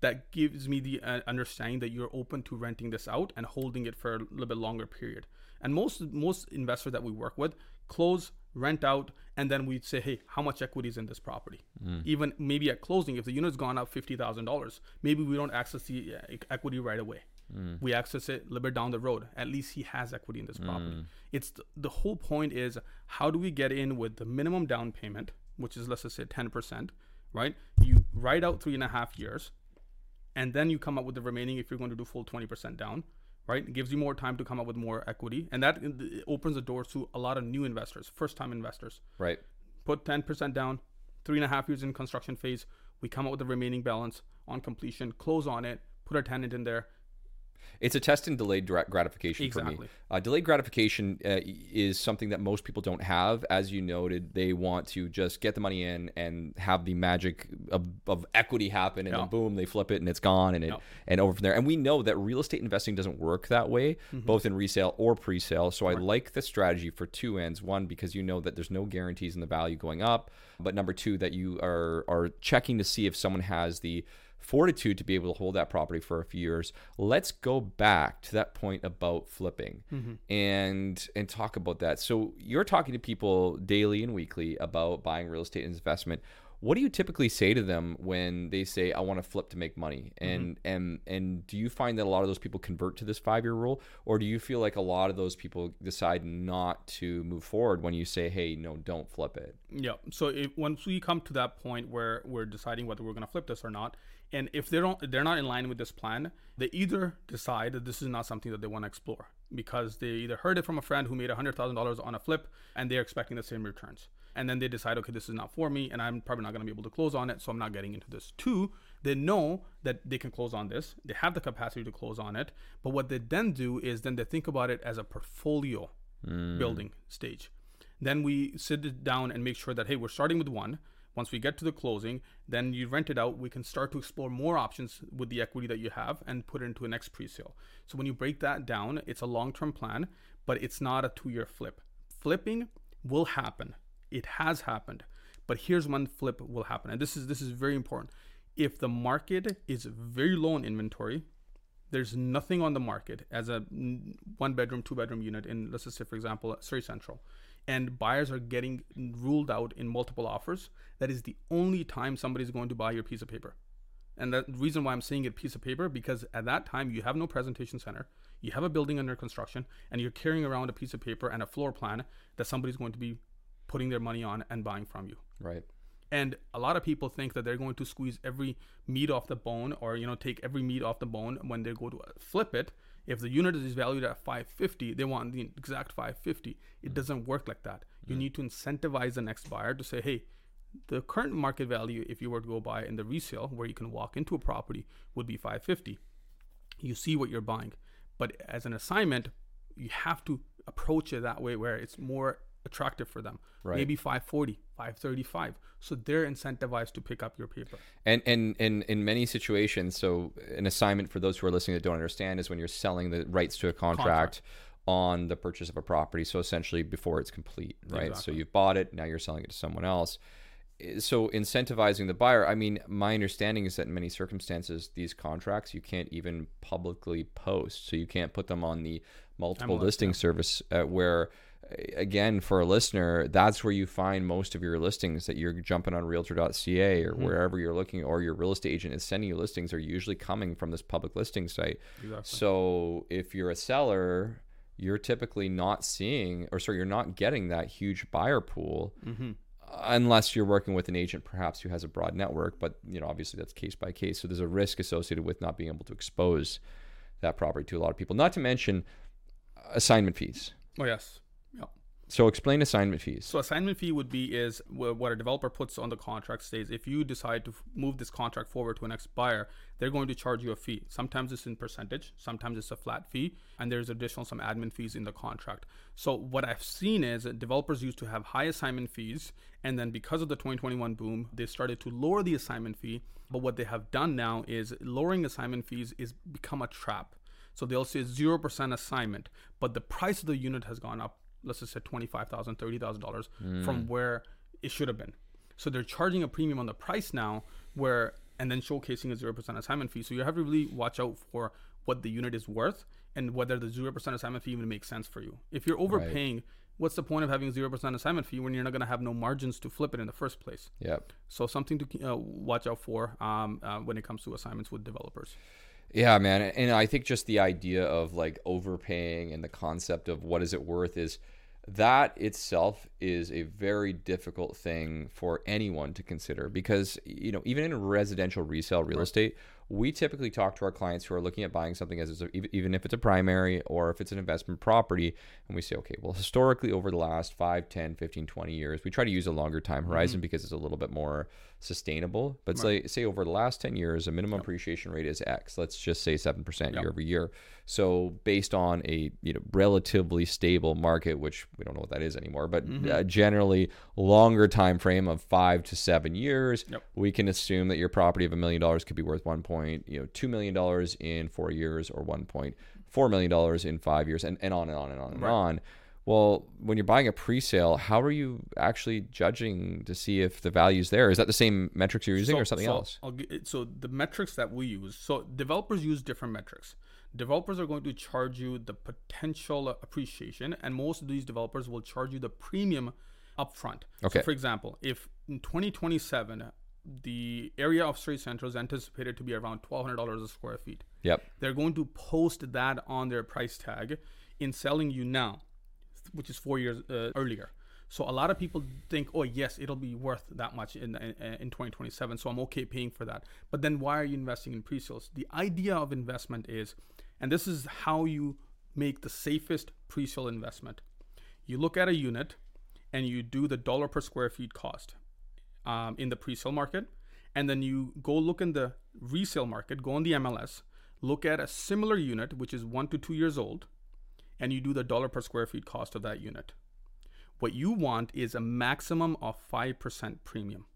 [0.00, 3.86] That gives me the uh, understanding that you're open to renting this out and holding
[3.86, 5.26] it for a little bit longer period.
[5.60, 7.54] And most most investors that we work with
[7.88, 11.64] close, rent out, and then we say, hey, how much equity is in this property?
[12.04, 15.52] Even maybe at closing, if the unit's gone up fifty thousand dollars, maybe we don't
[15.52, 17.20] access the uh, equity right away.
[17.80, 19.26] We access it a little bit down the road.
[19.36, 21.04] At least he has equity in this property.
[21.32, 24.92] It's th- the whole point is how do we get in with the minimum down
[24.92, 26.92] payment, which is let's just say ten percent,
[27.32, 27.56] right?
[27.82, 29.50] You write out three and a half years,
[30.36, 32.76] and then you come up with the remaining if you're going to do full 20%
[32.76, 33.02] down
[33.46, 35.78] right it gives you more time to come up with more equity and that
[36.26, 39.38] opens the doors to a lot of new investors first time investors Right.
[39.84, 40.80] put 10% down
[41.24, 42.66] three and a half years in construction phase
[43.00, 46.52] we come up with the remaining balance on completion close on it put a tenant
[46.52, 46.86] in there
[47.80, 49.78] It's a test and delayed gra- gratification for me.
[50.10, 51.38] Uh, delayed gratification uh,
[51.72, 53.44] is something that most people don't have.
[53.48, 57.46] As you noted, they want to just get the money in and have the magic
[57.70, 60.74] of, of equity happen, and then boom, they flip it and it's gone, and it
[61.06, 61.54] and over from there.
[61.54, 64.26] And we know that real estate investing doesn't work that way, Mm-hmm.
[64.26, 65.70] both in resale or pre-sale.
[65.70, 67.62] So I like the strategy for two ends.
[67.62, 70.92] One, because you know that there's no guarantees in the value going up, but number
[70.92, 74.04] two, that you are are checking to see if someone has the
[74.40, 76.72] fortitude to be able to hold that property for a few years.
[76.98, 80.14] Let's go back to that point about flipping mm-hmm.
[80.28, 82.00] and and talk about that.
[82.00, 86.22] So you're talking to people daily and weekly about buying real estate and investment.
[86.62, 89.56] What do you typically say to them when they say I want to flip to
[89.56, 90.12] make money?
[90.20, 90.32] Mm-hmm.
[90.32, 93.18] And and and do you find that a lot of those people convert to this
[93.18, 97.24] 5-year rule or do you feel like a lot of those people decide not to
[97.24, 99.56] move forward when you say hey, no, don't flip it?
[99.70, 99.94] Yeah.
[100.10, 103.32] So if, once we come to that point where we're deciding whether we're going to
[103.32, 103.96] flip this or not,
[104.32, 107.84] and if they don't, they're not in line with this plan, they either decide that
[107.84, 110.78] this is not something that they want to explore because they either heard it from
[110.78, 113.64] a friend who made hundred thousand dollars on a flip and they're expecting the same
[113.64, 116.52] returns, and then they decide, okay, this is not for me, and I'm probably not
[116.52, 118.32] going to be able to close on it, so I'm not getting into this.
[118.38, 118.70] Two,
[119.02, 122.36] they know that they can close on this, they have the capacity to close on
[122.36, 125.90] it, but what they then do is then they think about it as a portfolio
[126.24, 126.58] hmm.
[126.58, 127.50] building stage.
[128.00, 130.78] Then we sit down and make sure that hey, we're starting with one.
[131.14, 133.38] Once we get to the closing, then you rent it out.
[133.38, 136.62] We can start to explore more options with the equity that you have and put
[136.62, 137.56] it into a next pre-sale.
[137.86, 140.08] So when you break that down, it's a long-term plan,
[140.46, 141.80] but it's not a two-year flip.
[142.08, 142.68] Flipping
[143.02, 143.74] will happen.
[144.10, 145.04] It has happened.
[145.46, 146.90] But here's when flip will happen.
[146.92, 148.12] And this is this is very important.
[148.56, 151.24] If the market is very low in inventory,
[151.90, 153.64] there's nothing on the market as a
[154.38, 157.20] one bedroom, two bedroom unit in, let's just say, for example, Surrey Central,
[157.68, 162.50] and buyers are getting ruled out in multiple offers, that is the only time somebody's
[162.50, 163.54] going to buy your piece of paper.
[164.18, 167.02] And the reason why I'm saying it piece of paper because at that time you
[167.02, 168.08] have no presentation center,
[168.42, 171.42] you have a building under construction, and you're carrying around a piece of paper and
[171.42, 172.04] a floor plan
[172.36, 173.16] that somebody's going to be
[173.68, 175.62] putting their money on and buying from you Right.
[176.10, 178.56] and a lot of people think that they're going to squeeze every
[178.88, 181.72] meat off the bone or you know take every meat off the bone when they
[181.72, 182.72] go to uh, flip it
[183.06, 187.48] if the unit is valued at 550 they want the exact 550 it doesn't work
[187.48, 187.84] like that.
[188.06, 188.18] You mm.
[188.18, 190.24] need to incentivize the next buyer to say hey
[190.86, 193.74] the current market value if you were to go buy in the resale where you
[193.74, 195.98] can walk into a property would be 550
[196.78, 197.72] you see what you're buying.
[198.16, 199.28] But as an assignment
[199.76, 203.38] you have to approach it that way where it's more attractive for them.
[203.62, 203.76] Right.
[203.76, 209.04] maybe 540 535 so they're incentivized to pick up your paper And and and in
[209.04, 212.58] many situations, so an assignment for those who are listening that don't understand is when
[212.58, 214.42] you're selling the rights to a contract,
[214.86, 216.24] on the purchase of a property.
[216.24, 218.16] So essentially, before it's complete, right?
[218.16, 220.18] So you've bought it, now you're selling it to someone else.
[220.98, 222.48] So incentivizing the buyer.
[222.48, 227.24] I mean, my understanding is that in many circumstances, these contracts you can't even publicly
[227.24, 229.02] post, so you can't put them on the
[229.38, 231.30] multiple listing service uh, where.
[231.96, 235.94] Again, for a listener, that's where you find most of your listings that you're jumping
[235.94, 237.22] on realtor.ca or mm-hmm.
[237.22, 240.54] wherever you're looking, or your real estate agent is sending you listings are usually coming
[240.54, 241.78] from this public listing site.
[242.02, 242.22] Exactly.
[242.24, 244.42] So if you're a seller,
[244.76, 248.94] you're typically not seeing, or sorry, you're not getting that huge buyer pool.
[249.04, 249.32] Mm-hmm.
[249.82, 253.06] Unless you're working with an agent, perhaps who has a broad network, but you know,
[253.06, 254.20] obviously that's case by case.
[254.20, 256.58] So there's a risk associated with not being able to expose
[257.20, 258.16] that property to a lot of people.
[258.16, 258.84] Not to mention
[259.72, 260.54] assignment fees.
[260.80, 261.20] Oh yes.
[262.10, 263.24] So explain assignment fees.
[263.24, 266.88] So assignment fee would be is what a developer puts on the contract states if
[266.88, 270.42] you decide to move this contract forward to an next buyer, they're going to charge
[270.42, 270.82] you a fee.
[270.88, 274.96] Sometimes it's in percentage, sometimes it's a flat fee, and there's additional some admin fees
[274.96, 275.66] in the contract.
[275.94, 280.20] So what I've seen is developers used to have high assignment fees, and then because
[280.20, 283.02] of the 2021 boom, they started to lower the assignment fee.
[283.30, 287.14] But what they have done now is lowering assignment fees is become a trap.
[287.54, 289.28] So they'll say zero percent assignment,
[289.60, 291.19] but the price of the unit has gone up.
[291.44, 293.28] Let's just say twenty five thousand, thirty thousand dollars
[293.64, 294.22] from where
[294.62, 295.14] it should have been.
[295.56, 299.32] So they're charging a premium on the price now, where and then showcasing a zero
[299.32, 300.02] percent assignment fee.
[300.02, 301.52] So you have to really watch out for
[301.84, 305.06] what the unit is worth and whether the zero percent assignment fee even makes sense
[305.06, 305.38] for you.
[305.50, 306.42] If you're overpaying,
[306.78, 309.02] what's the point of having zero percent assignment fee when you're not going to have
[309.02, 310.70] no margins to flip it in the first place?
[310.80, 311.12] Yep.
[311.28, 314.84] So something to uh, watch out for um, uh, when it comes to assignments with
[314.84, 315.34] developers.
[315.92, 316.42] Yeah, man.
[316.42, 320.54] And I think just the idea of like overpaying and the concept of what is
[320.54, 321.18] it worth is
[321.68, 327.64] that itself is a very difficult thing for anyone to consider because you know even
[327.64, 329.36] in residential resale real estate
[329.68, 332.74] we typically talk to our clients who are looking at buying something as a, even
[332.74, 335.14] if it's a primary or if it's an investment property
[335.48, 338.90] and we say okay well historically over the last 5 10 15 20 years we
[338.90, 339.92] try to use a longer time mm-hmm.
[339.92, 341.28] horizon because it's a little bit more
[341.60, 342.38] sustainable.
[342.44, 345.56] But say say over the last 10 years a minimum appreciation rate is x.
[345.58, 347.30] Let's just say 7% year over year.
[347.66, 352.02] So based on a you know relatively stable market which we don't know what that
[352.02, 356.82] is anymore but uh, generally longer time frame of 5 to 7 years Yep.
[356.96, 359.84] we can assume that your property of a million dollars could be worth one point
[359.86, 362.56] you know two million dollars in four years or one point
[362.88, 365.60] four million dollars in five years and, and on and on and on and on
[366.10, 370.50] well when you're buying a pre-sale how are you actually judging to see if the
[370.50, 373.12] value's there is that the same metrics you're using or something so else I'll
[373.44, 376.74] so the metrics that we use, so developers use different metrics.
[377.14, 381.80] Developers are going to charge you the potential appreciation, and most of these developers will
[381.80, 382.92] charge you the premium
[383.38, 383.82] upfront.
[384.04, 384.20] Okay.
[384.20, 386.44] So for example, if in 2027
[387.02, 391.22] the area of Surrey Central is anticipated to be around $1,200 a square feet, yep
[391.40, 393.98] they're going to post that on their price tag
[394.38, 395.40] in selling you now,
[396.12, 397.50] which is four years uh, earlier.
[397.88, 401.14] So a lot of people think, oh yes, it'll be worth that much in, in
[401.40, 403.24] in 2027, so I'm okay paying for that.
[403.50, 405.10] But then why are you investing in pre-sales?
[405.14, 406.76] The idea of investment is,
[407.20, 408.36] and this is how you
[408.76, 410.82] make the safest pre-sale investment.
[411.46, 412.36] You look at a unit,
[412.92, 414.94] and you do the dollar per square feet cost
[415.66, 416.86] um, in the pre-sale market,
[417.34, 420.62] and then you go look in the resale market, go on the MLS,
[421.00, 423.66] look at a similar unit which is one to two years old,
[424.40, 426.52] and you do the dollar per square feet cost of that unit.
[427.38, 430.66] What you want is a maximum of five percent premium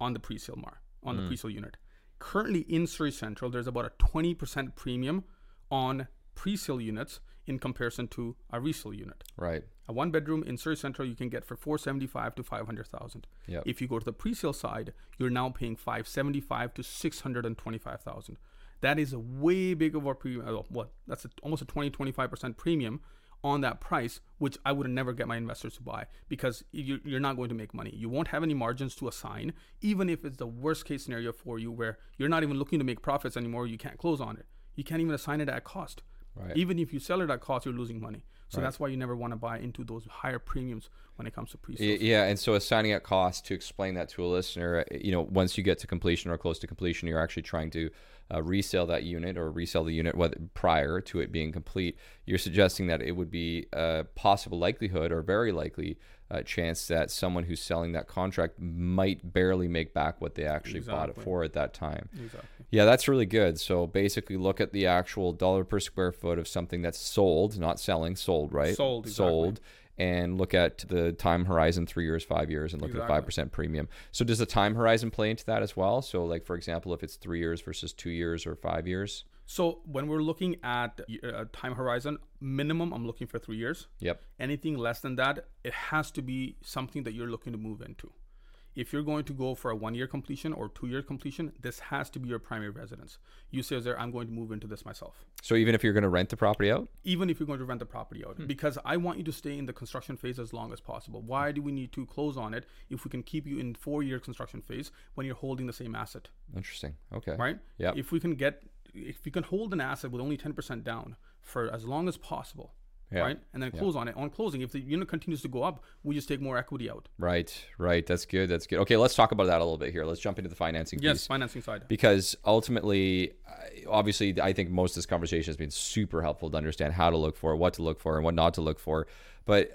[0.00, 1.28] on the pre-sale mar on the hmm.
[1.28, 1.76] pre-sale unit.
[2.18, 5.24] Currently in Surrey Central, there's about a twenty percent premium
[5.70, 9.22] on pre-sale units in comparison to a resale unit.
[9.36, 13.26] right A one bedroom in Surrey Central you can get for 475 to 500,000.
[13.46, 13.62] Yep.
[13.66, 18.38] If you go to the pre-sale side, you're now paying 575 to 625,000.
[18.80, 20.46] That is a way big of a premium.
[20.48, 20.92] uh, What?
[21.06, 23.00] That's a, almost a 20 25% premium
[23.44, 27.20] on that price, which I would never get my investors to buy because you- you're
[27.20, 27.94] not going to make money.
[27.94, 31.58] You won't have any margins to assign, even if it's the worst case scenario for
[31.58, 33.66] you where you're not even looking to make profits anymore.
[33.66, 34.46] You can't close on it.
[34.74, 36.02] You can't even assign it at cost.
[36.34, 36.56] Right.
[36.56, 38.24] Even if you sell it at cost, you're losing money.
[38.48, 41.50] So that's why you never want to buy into those higher premiums when it comes
[41.50, 42.00] to pre-sales.
[42.00, 45.22] Yeah, and so assigning at cost to explain that to a listener, uh, you know,
[45.22, 47.90] once you get to completion or close to completion, you're actually trying to
[48.32, 51.96] uh, resell that unit or resell the unit whether, prior to it being complete.
[52.24, 55.98] You're suggesting that it would be a possible likelihood or very likely
[56.30, 60.80] uh, chance that someone who's selling that contract might barely make back what they actually
[60.80, 62.08] bought it for at that time.
[62.14, 62.66] Exactly.
[62.70, 63.60] Yeah, that's really good.
[63.60, 67.78] So basically, look at the actual dollar per square foot of something that's sold, not
[67.78, 68.74] selling, sold, right?
[68.74, 69.24] Sold, exactly.
[69.24, 69.60] sold,
[69.98, 73.24] and look at the time horizon, three years, five years, and look at the five
[73.24, 73.88] percent premium.
[74.12, 76.02] So does the time horizon play into that as well?
[76.02, 79.24] So, like for example, if it's three years versus two years or five years.
[79.48, 83.86] So when we're looking at uh, time horizon, minimum, I'm looking for three years.
[84.00, 84.20] Yep.
[84.40, 88.10] Anything less than that, it has to be something that you're looking to move into.
[88.76, 92.18] If you're going to go for a one-year completion or two-year completion, this has to
[92.18, 93.16] be your primary residence.
[93.50, 95.24] You say there, I'm going to move into this myself.
[95.42, 97.64] So even if you're going to rent the property out, even if you're going to
[97.64, 98.46] rent the property out hmm.
[98.46, 101.22] because I want you to stay in the construction phase as long as possible.
[101.22, 104.02] Why do we need to close on it if we can keep you in four
[104.02, 106.94] year construction phase when you're holding the same asset, interesting.
[107.14, 107.34] Okay.
[107.36, 107.58] right?
[107.78, 107.92] Yeah.
[107.96, 108.62] If we can get,
[108.92, 112.74] if we can hold an asset with only 10% down for as long as possible,
[113.12, 113.20] Yeah.
[113.20, 113.38] right?
[113.54, 114.16] And then close on it.
[114.16, 117.08] On closing, if the unit continues to go up, we just take more equity out.
[117.18, 118.04] Right, right.
[118.04, 118.48] That's good.
[118.48, 118.80] That's good.
[118.80, 120.04] Okay, let's talk about that a little bit here.
[120.04, 121.26] Let's jump into the financing Yes, piece.
[121.28, 121.82] financing side.
[121.86, 123.32] because ultimately
[123.88, 127.16] obviously i think most of this conversation has been super helpful to understand how to
[127.16, 129.06] look for what to look for and what not to look for
[129.44, 129.70] but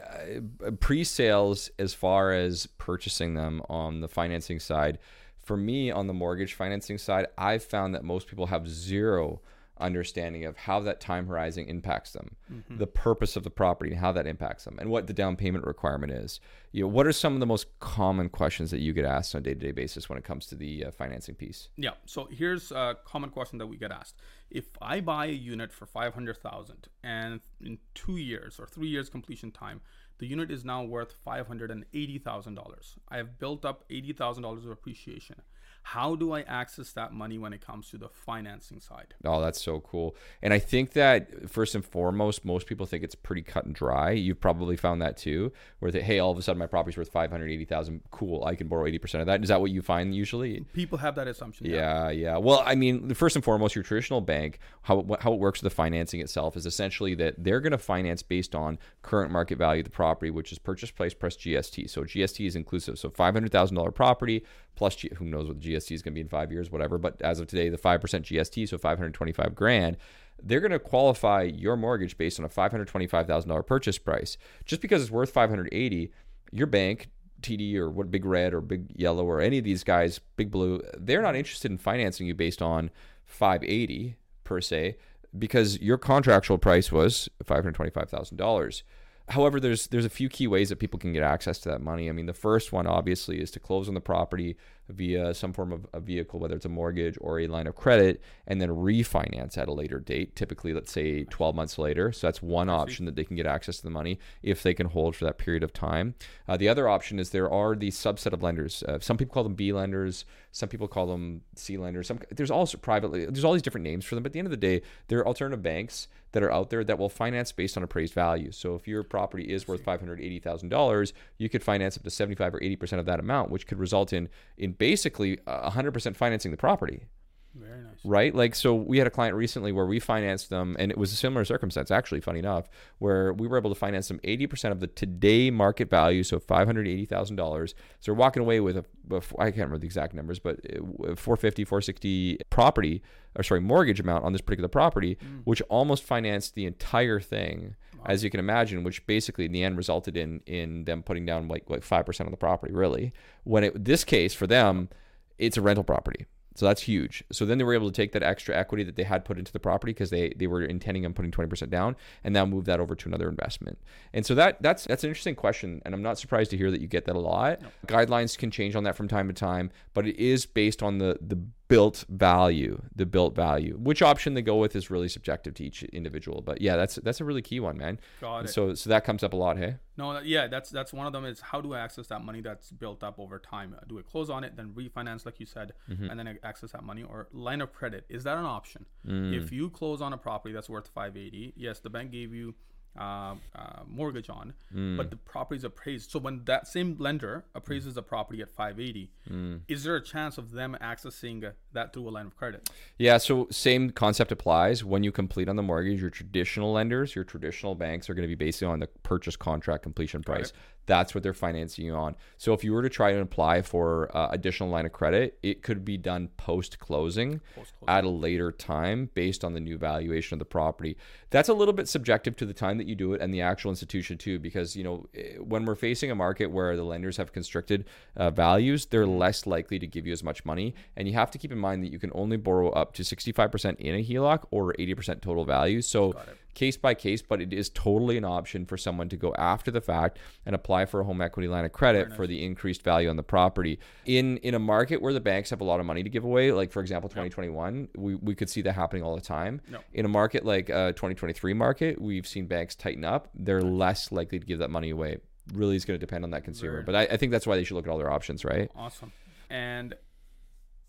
[0.65, 4.97] uh, pre-sales as far as purchasing them on the financing side
[5.39, 9.41] for me on the mortgage financing side i've found that most people have zero
[9.79, 12.35] understanding of how that time horizon impacts them,
[12.69, 15.65] the purpose of the property and how that impacts them, and what the down payment
[15.65, 16.39] requirement is.
[16.71, 19.39] You know, what are some of the most common questions that you get asked on
[19.39, 21.69] a day-to-day basis when it comes to the uh, financing piece?
[21.77, 21.91] Yeah.
[22.05, 24.15] So here's a common question that we get asked:
[24.49, 28.87] If I buy a unit for five hundred thousand, and in two years or three
[28.87, 29.81] years completion time,
[30.19, 32.95] the unit is now worth five hundred and eighty thousand dollars.
[33.09, 35.41] I have built up eighty thousand dollars of appreciation.
[35.83, 39.13] How do I access that money when it comes to the financing side?
[39.25, 40.15] Oh, that's so cool.
[40.41, 44.11] And I think that first and foremost, most people think it's pretty cut and dry.
[44.11, 47.09] You've probably found that too, where they, hey, all of a sudden my property's worth
[47.09, 48.01] five hundred eighty thousand.
[48.11, 49.41] Cool, I can borrow eighty percent of that.
[49.41, 50.61] Is that what you find usually?
[50.73, 51.65] People have that assumption.
[51.65, 52.37] Yeah, yeah.
[52.37, 55.71] Well, I mean, first and foremost, your traditional bank, how it, how it works with
[55.71, 59.81] the financing itself is essentially that they're going to finance based on current market value
[59.81, 61.89] of the property, which is purchase price plus GST.
[61.89, 62.99] So GST is inclusive.
[62.99, 66.13] So five hundred thousand dollar property plus G- who knows what the GST is going
[66.13, 66.97] to be in five years, whatever.
[66.97, 69.97] But as of today, the five percent GST, so five hundred twenty five grand.
[70.43, 73.63] They're going to qualify your mortgage based on a five hundred twenty five thousand dollar
[73.63, 74.37] purchase price.
[74.65, 76.11] Just because it's worth five hundred eighty,
[76.51, 77.09] your bank
[77.41, 80.81] TD or what Big Red or Big Yellow or any of these guys, Big Blue,
[80.97, 82.91] they're not interested in financing you based on
[83.25, 84.97] 580 per se
[85.37, 88.83] because your contractual price was $525,000.
[89.31, 92.09] However, there's there's a few key ways that people can get access to that money.
[92.09, 94.57] I mean, the first one obviously is to close on the property
[94.89, 98.21] via some form of a vehicle, whether it's a mortgage or a line of credit,
[98.45, 102.11] and then refinance at a later date, typically let's say 12 months later.
[102.11, 104.87] So that's one option that they can get access to the money if they can
[104.87, 106.15] hold for that period of time.
[106.47, 108.83] Uh, the other option is there are these subset of lenders.
[108.83, 112.07] Uh, some people call them B lenders, some people call them C lenders.
[112.07, 114.23] Some there's also privately there's all these different names for them.
[114.23, 116.97] But at the end of the day, they're alternative banks that are out there that
[116.97, 118.51] will finance based on appraised value.
[118.51, 122.03] So if your property is worth five hundred eighty thousand dollars, you could finance up
[122.03, 125.39] to seventy five or eighty percent of that amount, which could result in in basically
[125.47, 127.05] hundred percent financing the property
[127.53, 127.97] Very nice.
[128.05, 128.33] right?
[128.33, 131.15] Like, so we had a client recently where we financed them, and it was a
[131.15, 134.87] similar circumstance, actually, funny enough, where we were able to finance them 80% of the
[134.87, 137.73] today market value, so $580,000.
[137.99, 138.85] So we're walking away with a,
[139.37, 143.01] I can't remember the exact numbers, but uh, 450, 460 property,
[143.35, 147.75] or sorry, mortgage amount on this particular property, which almost financed the entire thing.
[148.03, 151.47] As you can imagine, which basically in the end resulted in in them putting down
[151.47, 153.13] like like five percent of the property, really.
[153.43, 154.89] When it this case for them,
[155.37, 156.25] it's a rental property.
[156.55, 157.23] So that's huge.
[157.31, 159.53] So then they were able to take that extra equity that they had put into
[159.53, 162.79] the property because they, they were intending on putting 20% down and now move that
[162.79, 163.79] over to another investment.
[164.13, 165.81] And so that that's that's an interesting question.
[165.85, 167.61] And I'm not surprised to hear that you get that a lot.
[167.87, 171.17] Guidelines can change on that from time to time, but it is based on the
[171.21, 173.75] the built value, the built value.
[173.79, 176.41] Which option they go with is really subjective to each individual.
[176.41, 177.99] But yeah, that's that's a really key one, man.
[178.19, 178.51] Got And it.
[178.51, 179.75] So so that comes up a lot, hey?
[179.97, 181.25] No, yeah, that's that's one of them.
[181.25, 183.75] Is how do I access that money that's built up over time?
[183.87, 186.09] Do I close on it, then refinance, like you said, Mm-hmm.
[186.09, 188.05] and then I access that money, or line of credit?
[188.09, 188.85] Is that an option?
[189.07, 189.33] Mm.
[189.39, 192.55] If you close on a property that's worth five eighty, yes, the bank gave you
[192.99, 194.97] uh, uh, mortgage on, Mm.
[194.97, 196.11] but the property is appraised.
[196.11, 199.61] So when that same lender appraises the property at five eighty, Mm.
[199.67, 202.69] is there a chance of them accessing that through a line of credit?
[202.97, 204.83] Yeah, so same concept applies.
[204.83, 208.35] When you complete on the mortgage, your traditional lenders, your traditional banks are going to
[208.35, 210.51] be based on the purchase contract completion price.
[210.87, 212.15] That's what they're financing you on.
[212.37, 215.61] So if you were to try and apply for uh, additional line of credit, it
[215.61, 217.39] could be done Post-closing.
[217.87, 220.97] at a later time based on the new valuation of the property.
[221.29, 223.69] That's a little bit subjective to the time that you do it and the actual
[223.69, 227.31] institution too, because you know eh, when we're facing a market where the lenders have
[227.31, 227.85] constricted
[228.17, 231.37] uh, values, they're less likely to give you as much money, and you have to
[231.37, 234.73] keep in mind that you can only borrow up to 65% in a HELOC or
[234.73, 235.81] 80% total value.
[235.81, 236.15] So
[236.53, 239.81] case by case, but it is totally an option for someone to go after the
[239.81, 243.15] fact and apply for a home equity line of credit for the increased value on
[243.15, 243.79] the property.
[244.05, 246.51] In in a market where the banks have a lot of money to give away,
[246.51, 249.61] like for example 2021, we, we could see that happening all the time.
[249.69, 249.79] No.
[249.93, 253.29] In a market like uh 2023 market, we've seen banks tighten up.
[253.33, 255.17] They're less likely to give that money away.
[255.53, 256.83] Really is going to depend on that consumer.
[256.83, 258.69] But I, I think that's why they should look at all their options, right?
[258.75, 259.11] Awesome.
[259.49, 259.95] And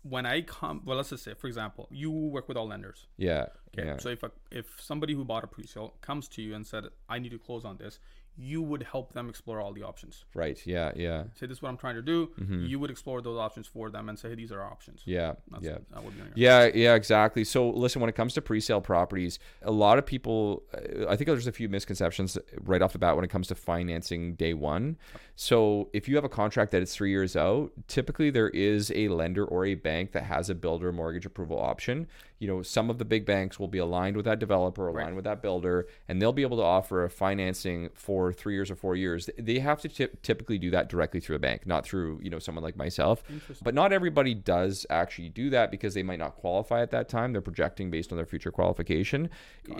[0.03, 3.07] when I come, well, let's just say, for example, you work with all lenders.
[3.17, 3.47] Yeah.
[3.77, 3.87] Okay.
[3.87, 3.97] Yeah.
[3.97, 7.19] So if a, if somebody who bought a pre-sale comes to you and said, "I
[7.19, 7.99] need to close on this,"
[8.35, 10.25] you would help them explore all the options.
[10.33, 10.59] Right.
[10.65, 10.91] Yeah.
[10.95, 11.25] Yeah.
[11.35, 12.31] Say this is what I'm trying to do.
[12.65, 15.01] You would explore those options for them and say, hey, these are options.
[15.05, 15.33] Yeah.
[15.51, 15.77] That's, yeah.
[15.93, 17.43] That would be on your- Yeah, yeah, exactly.
[17.43, 21.27] So, listen, when it comes to pre-sale properties, a lot of people, uh, I think
[21.27, 24.97] there's a few misconceptions right off the bat when it comes to financing day one.
[25.35, 29.07] So, if you have a contract that is three years out, typically there is a
[29.09, 32.07] lender or a bank that has a builder mortgage approval option.
[32.43, 35.23] You know, some of the big banks will be aligned with that developer, aligned with
[35.23, 38.97] that builder, and they'll be able to offer a financing for three years or four
[38.97, 39.29] years.
[39.37, 42.39] They have to typ- typically do that directly through a bank, not through you know
[42.39, 43.23] someone like myself.
[43.63, 47.31] But not everybody does actually do that because they might not qualify at that time.
[47.31, 49.29] They're projecting based on their future qualification.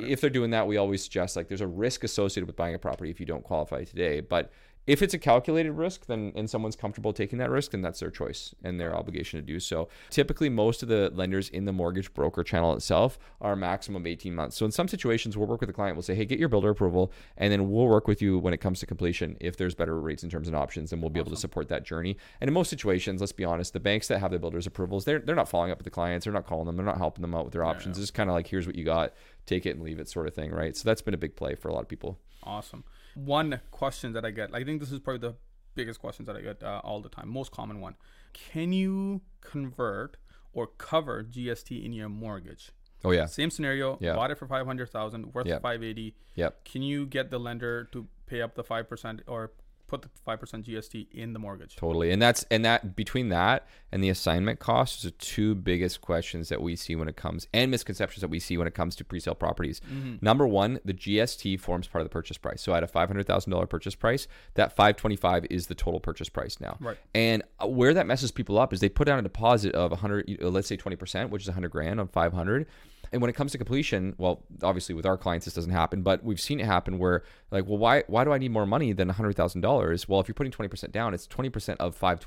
[0.08, 2.80] If they're doing that, we always suggest like there's a risk associated with buying a
[2.80, 4.54] property if you don't qualify today, but
[4.86, 8.10] if it's a calculated risk then and someone's comfortable taking that risk then that's their
[8.10, 9.88] choice and their obligation to do so.
[10.10, 14.34] Typically most of the lenders in the mortgage broker channel itself are maximum of 18
[14.36, 14.58] months.
[14.58, 16.70] So in some situations we'll work with the client we'll say hey get your builder
[16.70, 20.00] approval and then we'll work with you when it comes to completion if there's better
[20.00, 22.18] rates in terms of options and we'll be able to support that journey.
[22.42, 25.20] And in most situations let's be honest the banks that have the builders approvals they're,
[25.20, 27.34] they're not following up with the clients they're not calling them they're not helping them
[27.34, 27.98] out with their options.
[27.98, 29.14] It's kind of like here's what you got
[29.46, 30.76] take it and leave it sort of thing right?
[30.76, 32.20] So that's been a big play for a lot of people.
[32.44, 32.84] Awesome.
[33.16, 35.36] One question that I get, I think this is probably the
[35.76, 37.96] biggest questions that I get uh, all the time, most common one.
[38.34, 40.18] Can you convert
[40.54, 42.72] or cover GST in your mortgage?
[43.06, 44.16] oh yeah Same scenario, Yeah.
[44.16, 45.62] bought it for 500,000, worth Yep.
[45.62, 46.16] 580.
[46.36, 49.52] yep Can you get the lender to pay up the 5% or
[49.94, 51.76] put the 5% GST in the mortgage?
[51.76, 52.12] Totally.
[52.12, 56.50] And that's and that between that and the assignment costs are the two biggest questions
[56.50, 59.04] that we see when it comes and misconceptions that we see when it comes to
[59.04, 59.82] pre-sale properties.
[59.82, 60.16] Mm-hmm.
[60.22, 62.62] Number 1, the GST forms part of the purchase price.
[62.62, 66.78] So at a $500,000 purchase price, that 525 is the total purchase price now.
[66.80, 66.98] Right.
[67.14, 70.40] And uh, where that messes people up is they put down a deposit of 100
[70.42, 72.66] uh, let's say 20%, which is 100 grand on 500
[73.14, 76.24] and when it comes to completion, well, obviously with our clients this doesn't happen, but
[76.24, 79.08] we've seen it happen where like, well, why why do I need more money than
[79.10, 80.10] hundred thousand dollars?
[80.10, 82.20] Well, if you're putting twenty percent down, it's twenty percent of five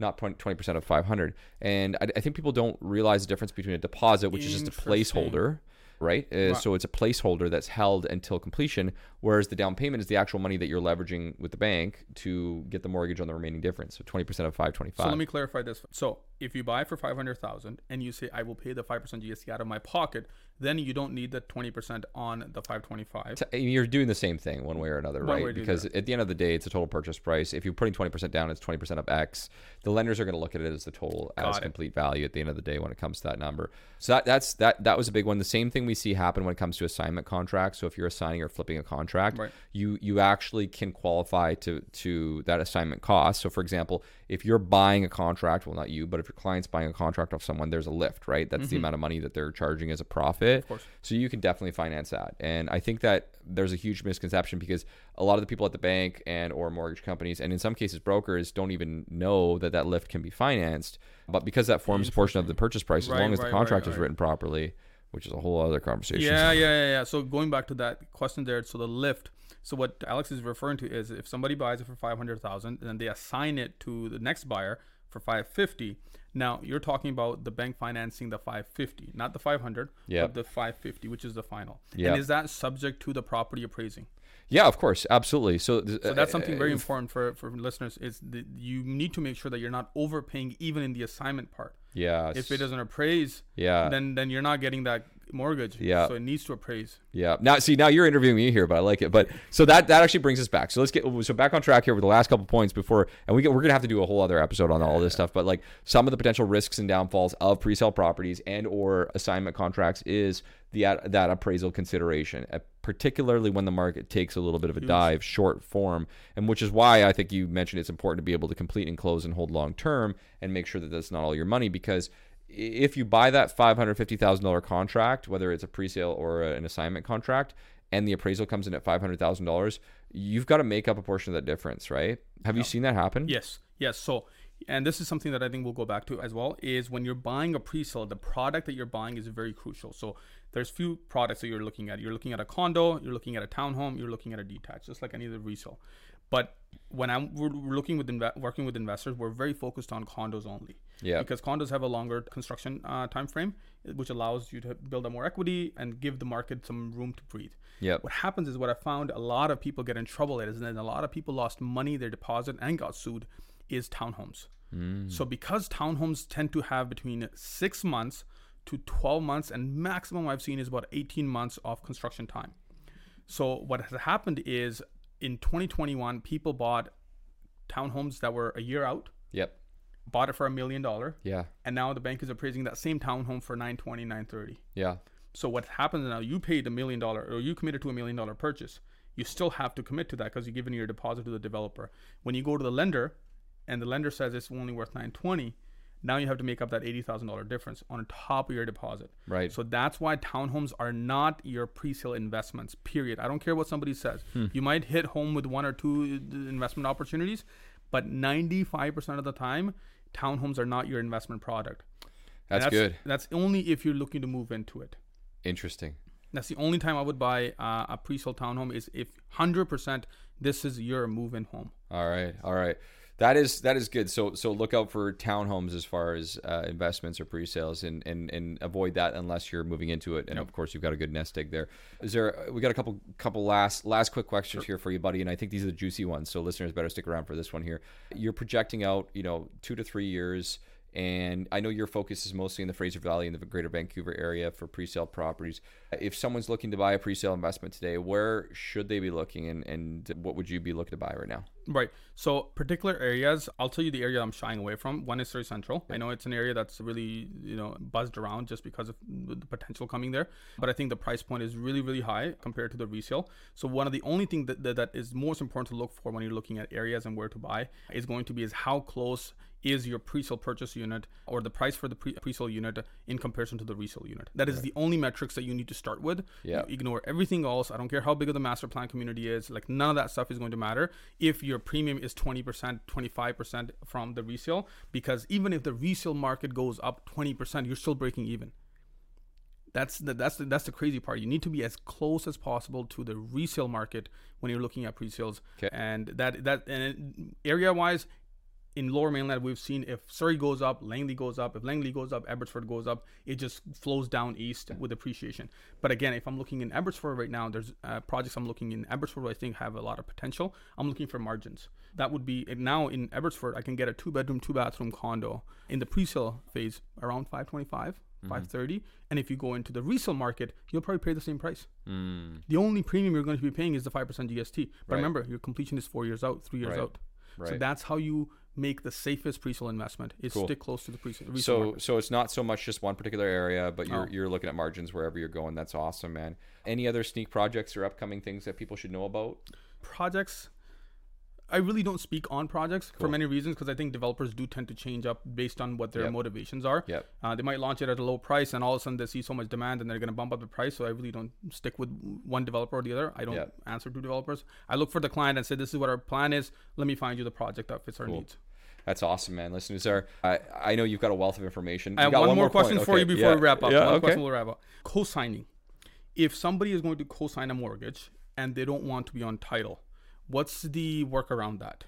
[0.00, 1.34] not twenty percent of five hundred.
[1.60, 4.68] And I, I think people don't realize the difference between a deposit, which is just
[4.68, 5.60] a placeholder.
[6.00, 10.06] Right, uh, so it's a placeholder that's held until completion, whereas the down payment is
[10.06, 13.34] the actual money that you're leveraging with the bank to get the mortgage on the
[13.34, 13.98] remaining difference.
[13.98, 15.04] So twenty percent of five twenty five.
[15.04, 15.82] So let me clarify this.
[15.90, 19.48] So if you buy for 500,000 and you say I will pay the 5% GST
[19.48, 20.26] out of my pocket,
[20.60, 23.36] then you don't need the 20% on the 525.
[23.52, 25.44] T- you're doing the same thing one way or another, One right?
[25.44, 27.52] way to do Because at the end of the day, it's a total purchase price.
[27.52, 29.50] If you're putting 20% down, it's 20% of X.
[29.84, 31.62] The lenders are going to look at it as the total as it.
[31.62, 33.70] complete value at the end of the day when it comes to that number.
[34.00, 35.38] So that, that's that that was a big one.
[35.38, 37.78] The same thing we see happen when it comes to assignment contracts.
[37.78, 39.50] So if you're assigning or flipping a contract, Right.
[39.72, 43.40] you you actually can qualify to to that assignment cost.
[43.42, 46.66] So for example, if you're buying a contract, well not you, but if your client's
[46.66, 48.48] buying a contract off someone, there's a lift, right?
[48.48, 50.62] That's the amount of money that they're charging as a profit.
[50.62, 50.68] Mm-hmm.
[50.68, 50.82] course.
[51.02, 52.34] So you can definitely finance that.
[52.40, 54.84] And I think that there's a huge misconception because
[55.16, 57.74] a lot of the people at the bank and or mortgage companies and in some
[57.74, 60.98] cases brokers don't even know that that lift can be financed.
[61.28, 63.46] But because that forms a portion of the purchase price, as Right, long as right,
[63.46, 64.74] the contract right, is written properly,
[65.10, 66.22] which is a whole other conversation.
[66.22, 67.04] Yeah, yeah, yeah, yeah.
[67.04, 69.30] So going back to that question there, so the lift.
[69.62, 72.78] So what Alex is referring to is if somebody buys it for five hundred thousand,
[72.80, 74.78] then they assign it to the next buyer
[75.10, 75.96] for five fifty.
[76.38, 80.22] Now you're talking about the bank financing the five fifty, not the five hundred, Yep.
[80.24, 81.80] but the five fifty, which is the final.
[81.96, 82.10] Yep.
[82.12, 84.06] And is that subject to the property appraising?
[84.50, 85.58] Yeah, of course, absolutely.
[85.58, 89.12] So, th- So that's something very uh, important for, for listeners is that you need
[89.12, 91.74] to make sure that you're not overpaying even in the assignment part.
[91.92, 92.32] Yeah.
[92.34, 93.90] If it doesn't appraise, Yeah.
[93.90, 95.78] then then you're not getting that mortgage.
[95.80, 96.08] Yeah.
[96.08, 96.98] So it needs to appraise.
[97.12, 97.36] Yeah.
[97.40, 99.10] Now, see, now you're interviewing me here, but I like it.
[99.10, 100.70] But so that that actually brings us back.
[100.70, 103.36] So let's get so back on track here with the last couple points before, and
[103.36, 105.32] we get, we're gonna have to do a whole other episode on all this stuff.
[105.32, 109.56] But like some of the potential risks and downfalls of pre-sale properties and or assignment
[109.56, 114.70] contracts is the that appraisal consideration, uh, particularly when the market takes a little bit
[114.70, 118.18] of a dive, short form, and which is why I think you mentioned it's important
[118.18, 120.90] to be able to complete and close and hold long term and make sure that
[120.90, 122.10] that's not all your money because
[122.48, 127.54] if you buy that $550,000 contract, whether it's a pre-sale or an assignment contract,
[127.92, 129.78] and the appraisal comes in at $500,000,
[130.12, 132.18] you've got to make up a portion of that difference, right?
[132.44, 133.28] Have you seen that happen?
[133.28, 133.98] Yes, yes.
[133.98, 134.26] So,
[134.66, 136.56] and this is something that I think we'll go back to as well.
[136.62, 139.92] Is when you're buying a pre-sale, the product that you're buying is very crucial.
[139.92, 140.16] So
[140.52, 141.98] there's few products that you're looking at.
[141.98, 144.86] You're looking at a condo, you're looking at a townhome, you're looking at a detached,
[144.86, 145.78] just like any other resale.
[146.30, 146.56] But
[146.90, 150.76] when I'm we're looking with inve- working with investors, we're very focused on condos only.
[151.02, 151.18] Yeah.
[151.18, 153.54] Because condos have a longer construction uh, time frame,
[153.94, 157.22] which allows you to build up more equity and give the market some room to
[157.24, 157.52] breathe.
[157.80, 158.02] Yep.
[158.02, 160.60] What happens is what I found a lot of people get in trouble at is
[160.60, 163.26] that a lot of people lost money, their deposit, and got sued
[163.68, 164.46] is townhomes.
[165.08, 168.24] So because townhomes tend to have between six months
[168.66, 172.52] to 12 months, and maximum I've seen is about 18 months of construction time.
[173.26, 174.82] So what has happened is
[175.20, 176.90] in 2021, people bought
[177.68, 179.58] townhomes that were a year out, Yep.
[180.06, 181.44] bought it for a million dollar, Yeah.
[181.64, 184.60] and now the bank is appraising that same townhome for 920, 930.
[184.74, 184.96] Yeah.
[185.34, 186.20] So what happens now?
[186.20, 188.80] You paid a million dollar, or you committed to a million dollar purchase.
[189.16, 191.90] You still have to commit to that because you're giving your deposit to the developer.
[192.22, 193.16] When you go to the lender,
[193.66, 195.54] and the lender says it's only worth 920,
[196.02, 198.64] now you have to make up that eighty thousand dollar difference on top of your
[198.64, 199.10] deposit.
[199.26, 199.52] Right.
[199.52, 202.74] So that's why townhomes are not your pre-sale investments.
[202.84, 203.18] Period.
[203.18, 204.22] I don't care what somebody says.
[204.32, 204.46] Hmm.
[204.52, 207.44] You might hit home with one or two uh, investment opportunities,
[207.90, 209.74] but ninety-five percent of the time,
[210.14, 211.84] townhomes are not your investment product.
[212.50, 212.96] And That's, good.
[213.04, 214.96] That's only if you're looking to move into it.
[215.44, 215.96] Interesting.
[216.32, 220.06] That's the only time I would buy uh, a pre-sold townhome is if hundred percent
[220.40, 221.72] this is your move-in home.
[221.90, 222.76] All right, all right.
[223.18, 224.08] That is that is good.
[224.08, 228.30] So so look out for townhomes as far as uh, investments or pre-sales, and, and
[228.30, 230.28] and avoid that unless you're moving into it.
[230.28, 231.68] And of course, you've got a good nest egg there.
[232.00, 232.46] Is there?
[232.52, 235.20] We got a couple couple last last quick questions here for you, buddy.
[235.20, 236.30] And I think these are the juicy ones.
[236.30, 237.80] So listeners better stick around for this one here.
[238.14, 240.60] You're projecting out, you know, two to three years.
[240.98, 244.18] And I know your focus is mostly in the Fraser Valley and the Greater Vancouver
[244.18, 245.60] area for pre-sale properties.
[245.92, 249.64] If someone's looking to buy a pre-sale investment today, where should they be looking, and,
[249.64, 251.44] and what would you be looking to buy right now?
[251.68, 251.90] Right.
[252.16, 255.06] So particular areas, I'll tell you the area I'm shying away from.
[255.06, 255.84] One is Surrey Central.
[255.88, 259.46] I know it's an area that's really, you know, buzzed around just because of the
[259.46, 260.28] potential coming there.
[260.58, 263.30] But I think the price point is really, really high compared to the resale.
[263.54, 266.10] So one of the only things that, that, that is most important to look for
[266.10, 268.80] when you're looking at areas and where to buy is going to be is how
[268.80, 269.32] close
[269.62, 273.58] is your pre-sale purchase unit or the price for the pre- pre-sale unit in comparison
[273.58, 274.30] to the resale unit.
[274.34, 276.24] That is the only metrics that you need to start with.
[276.42, 276.62] Yeah.
[276.68, 277.70] You ignore everything else.
[277.70, 279.50] I don't care how big of the master plan community is.
[279.50, 283.70] Like none of that stuff is going to matter if your premium is 20%, 25%
[283.84, 288.26] from the resale because even if the resale market goes up 20%, you're still breaking
[288.26, 288.52] even.
[289.72, 291.20] That's the that's the, that's the crazy part.
[291.20, 294.08] You need to be as close as possible to the resale market
[294.40, 295.40] when you're looking at pre-sales.
[295.58, 295.68] Okay.
[295.72, 298.06] And that that and area wise,
[298.76, 301.56] in Lower Mainland, we've seen if Surrey goes up, Langley goes up.
[301.56, 303.06] If Langley goes up, Abbotsford goes up.
[303.26, 305.48] It just flows down east with appreciation.
[305.80, 308.86] But again, if I'm looking in Abbotsford right now, there's uh, projects I'm looking in
[308.88, 310.54] Abbotsford I think have a lot of potential.
[310.76, 311.68] I'm looking for margins.
[311.96, 315.42] That would be now in Abbotsford, I can get a two bedroom, two bathroom condo
[315.68, 318.00] in the pre-sale phase around 525.
[318.22, 321.68] 530 and if you go into the resale market you'll probably pay the same price
[321.88, 324.96] Mm, the only premium you're going to be paying is the 5% gst but Right.
[324.96, 326.80] remember your completion is four years out three years Right.
[326.80, 326.98] out
[327.46, 330.44] so that's how you make the safest pre-sale investment is Cool.
[330.46, 331.82] stick close to the pre-sale resale so market.
[331.82, 334.12] so it's not so much just one particular area, but you're No.
[334.12, 335.54] you're looking at margins wherever you're going.
[335.54, 336.36] That's awesome, man.
[336.66, 339.38] Any other sneak projects or upcoming things that people should know about?
[339.80, 340.48] projects
[341.50, 344.68] i really don't speak on projects for many reasons because i think developers do tend
[344.68, 346.12] to change up based on what their Yep.
[346.12, 347.06] motivations are Yep.
[347.22, 349.06] uh, they might launch it at a low price and all of a sudden they
[349.06, 351.10] see so much demand and they're going to bump up the price so i really
[351.12, 351.90] don't stick with
[352.24, 353.52] one developer or the other i don't Yep.
[353.66, 356.32] answer to developers i look for the client and say this is what our plan
[356.32, 358.16] is let me find you the project that fits our Cool.
[358.20, 358.36] needs
[358.88, 359.52] That's awesome, man.
[359.52, 360.38] Listeners, are I,
[360.70, 361.98] I know you've got a wealth of information.
[361.98, 362.52] I You have got one, more point.
[362.68, 363.70] question for Okay, you before yeah, we wrap up.
[363.70, 364.00] Yeah, one okay.
[364.00, 364.62] question we'll wrap up.
[364.82, 365.44] Co-signing.
[366.16, 369.36] If somebody is going to co-sign a mortgage and they don't want to be on
[369.36, 369.80] title,
[370.28, 371.84] what's the work around that?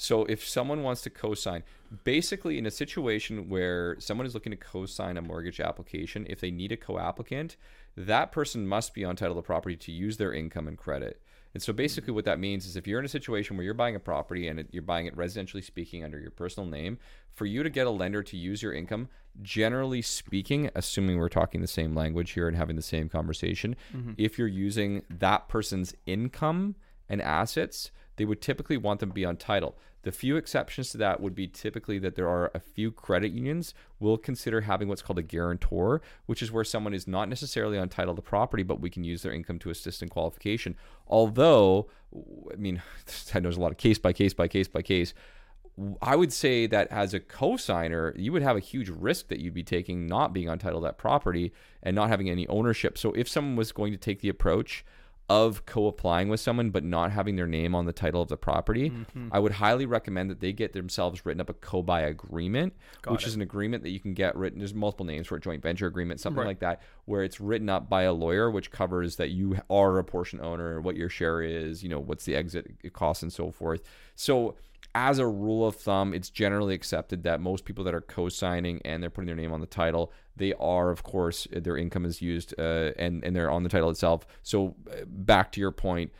[0.00, 1.64] So if someone wants to co-sign,
[2.04, 6.52] basically in a situation where someone is looking to co-sign a mortgage application, if they
[6.52, 7.56] need a co-applicant,
[7.96, 11.20] that person must be on title of property to use their income and credit.
[11.52, 13.96] And so basically what that means is if you're in a situation where you're buying
[13.96, 16.98] a property and it, you're buying it residentially speaking under your personal name,
[17.32, 19.08] for you to get a lender to use your income,
[19.42, 24.12] generally speaking, assuming we're talking the same language here and having the same conversation, mm-hmm.
[24.16, 26.76] if you're using that person's income
[27.08, 29.76] and assets, they would typically want them to be on title.
[30.02, 33.74] The few exceptions to that would be typically that there are a few credit unions
[33.98, 37.88] will consider having what's called a guarantor, which is where someone is not necessarily on
[37.88, 40.76] title the property, but we can use their income to assist in qualification.
[41.08, 41.90] Although,
[42.52, 42.80] I mean,
[43.34, 45.14] I know there's a lot of case by case by case by case.
[46.02, 49.54] I would say that as a co-signer, you would have a huge risk that you'd
[49.54, 51.52] be taking not being on title that property
[51.82, 52.98] and not having any ownership.
[52.98, 54.84] So if someone was going to take the approach
[55.30, 58.90] of co-applying with someone but not having their name on the title of the property,
[58.90, 59.28] Mm-hmm.
[59.30, 63.24] I would highly recommend that they get themselves written up a co-buy agreement, Got which
[63.24, 63.28] it.
[63.28, 64.58] is an agreement that you can get written.
[64.58, 66.46] There's multiple names for a joint venture agreement, something Right.
[66.46, 70.04] like that, where it's written up by a lawyer, which covers that you are a
[70.04, 73.82] portion owner, what your share is, you know, what's the exit cost and so forth.
[74.14, 74.56] So
[74.94, 79.02] as a rule of thumb, it's generally accepted that most people that are co-signing and
[79.02, 82.54] they're putting their name on the title, they are, of course, their income is used
[82.58, 84.26] uh, and and they're on the title itself.
[84.42, 86.12] So uh, back to your point,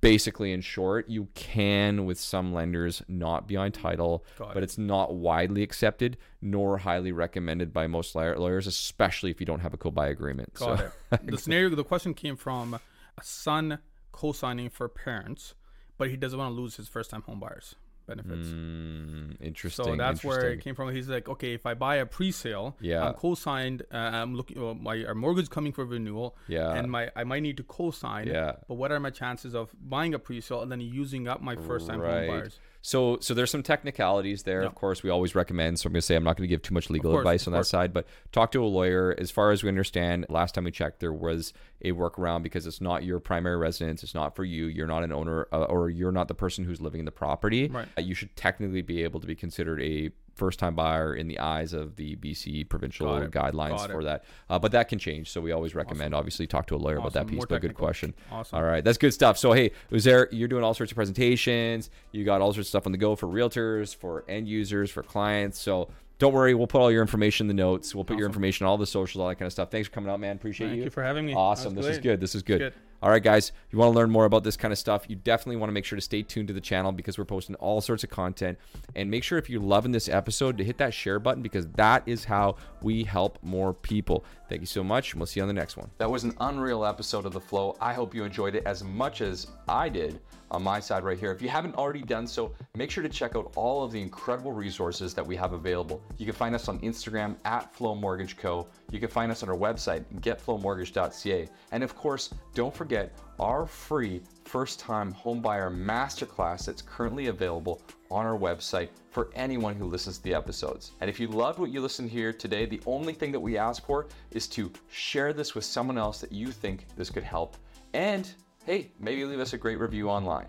[0.00, 4.78] basically, in short, you can with some lenders not be on title, Got but it's
[4.78, 9.74] not widely accepted nor highly recommended by most lawyer- lawyers, especially if you don't have
[9.74, 10.54] a co-buy agreement.
[10.54, 11.20] Got so it.
[11.30, 13.78] The scenario, the question came from a son
[14.12, 15.54] co-signing for parents.
[15.98, 17.74] but he doesn't want to lose his first time home buyers
[18.06, 18.48] benefits.
[18.48, 19.84] Mm, interesting.
[19.84, 20.92] So that's where it came from.
[20.94, 23.06] He's like, okay, if I buy a pre-sale, Yeah.
[23.06, 23.82] I'm co-signed.
[23.92, 24.62] Uh, I'm looking.
[24.62, 26.36] Uh, my our mortgage coming for renewal.
[26.48, 26.72] Yeah.
[26.72, 28.28] And my I might need to co-sign.
[28.28, 28.52] Yeah.
[28.68, 32.00] But what are my chances of buying a pre-sale and then using up my first-time
[32.00, 32.58] home buyers?
[32.86, 34.62] So, so there's some technicalities there.
[34.62, 35.80] Of course, we always recommend.
[35.80, 37.48] So I'm going to say I'm not going to give too much legal course, advice
[37.48, 39.12] on that side, but talk to a lawyer.
[39.18, 42.80] As far as we understand, last time we checked, there was a workaround because it's
[42.80, 44.04] not your primary residence.
[44.04, 44.66] It's not for you.
[44.66, 47.66] You're not an owner, uh, or you're not the person who's living in the property.
[47.66, 47.88] Right.
[47.98, 51.72] Uh, you should technically be able to be considered a first-time buyer in the eyes
[51.72, 54.24] of the BC provincial guidelines for that.
[54.48, 55.30] Uh, but that can change.
[55.30, 57.36] So we always recommend, obviously, talk to a lawyer about that piece.
[57.36, 58.14] More but good question.
[58.30, 58.58] Awesome.
[58.58, 59.38] All right, that's good stuff.
[59.38, 61.90] So hey, Uzair, you're doing all sorts of presentations.
[62.12, 65.02] You got all sorts of stuff on the go for realtors, for end users, for
[65.02, 65.60] clients.
[65.60, 67.94] So don't worry, we'll put all your information in the notes.
[67.94, 69.70] We'll put your information, on all the socials, all that kind of stuff.
[69.70, 70.36] Thanks for coming out, man.
[70.36, 70.82] Appreciate Thank you.
[70.82, 71.34] Thank you for having me.
[71.34, 71.74] Awesome.
[71.74, 72.20] This was is good.
[72.20, 72.72] This is good.
[73.02, 73.52] All right, guys.
[73.70, 75.84] You want to learn more about this kind of stuff, you definitely want to make
[75.84, 78.58] sure to stay tuned to the channel because we're posting all sorts of content.
[78.94, 82.02] And make sure if you're loving this episode to hit that share button because that
[82.06, 84.24] is how we help more people.
[84.48, 85.90] Thank you so much, and we'll see you on the next one.
[85.98, 87.76] That was an unreal episode of The Flow.
[87.80, 90.20] I hope you enjoyed it as much as I did
[90.52, 91.32] on my side right here.
[91.32, 94.52] If you haven't already done so, make sure to check out all of the incredible
[94.52, 96.00] resources that we have available.
[96.16, 98.68] You can find us on Instagram at Flow Mortgage Co.
[98.92, 101.48] You can find us on our website, getflowmortgage.ca.
[101.72, 108.26] And of course, don't forget our free first time homebuyer masterclass that's currently available on
[108.26, 110.92] our website for anyone who listens to the episodes.
[111.00, 113.84] And if you loved what you listened here today, the only thing that we ask
[113.84, 117.56] for is to share this with someone else that you think this could help.
[117.94, 118.30] And
[118.64, 120.48] hey, maybe leave us a great review online.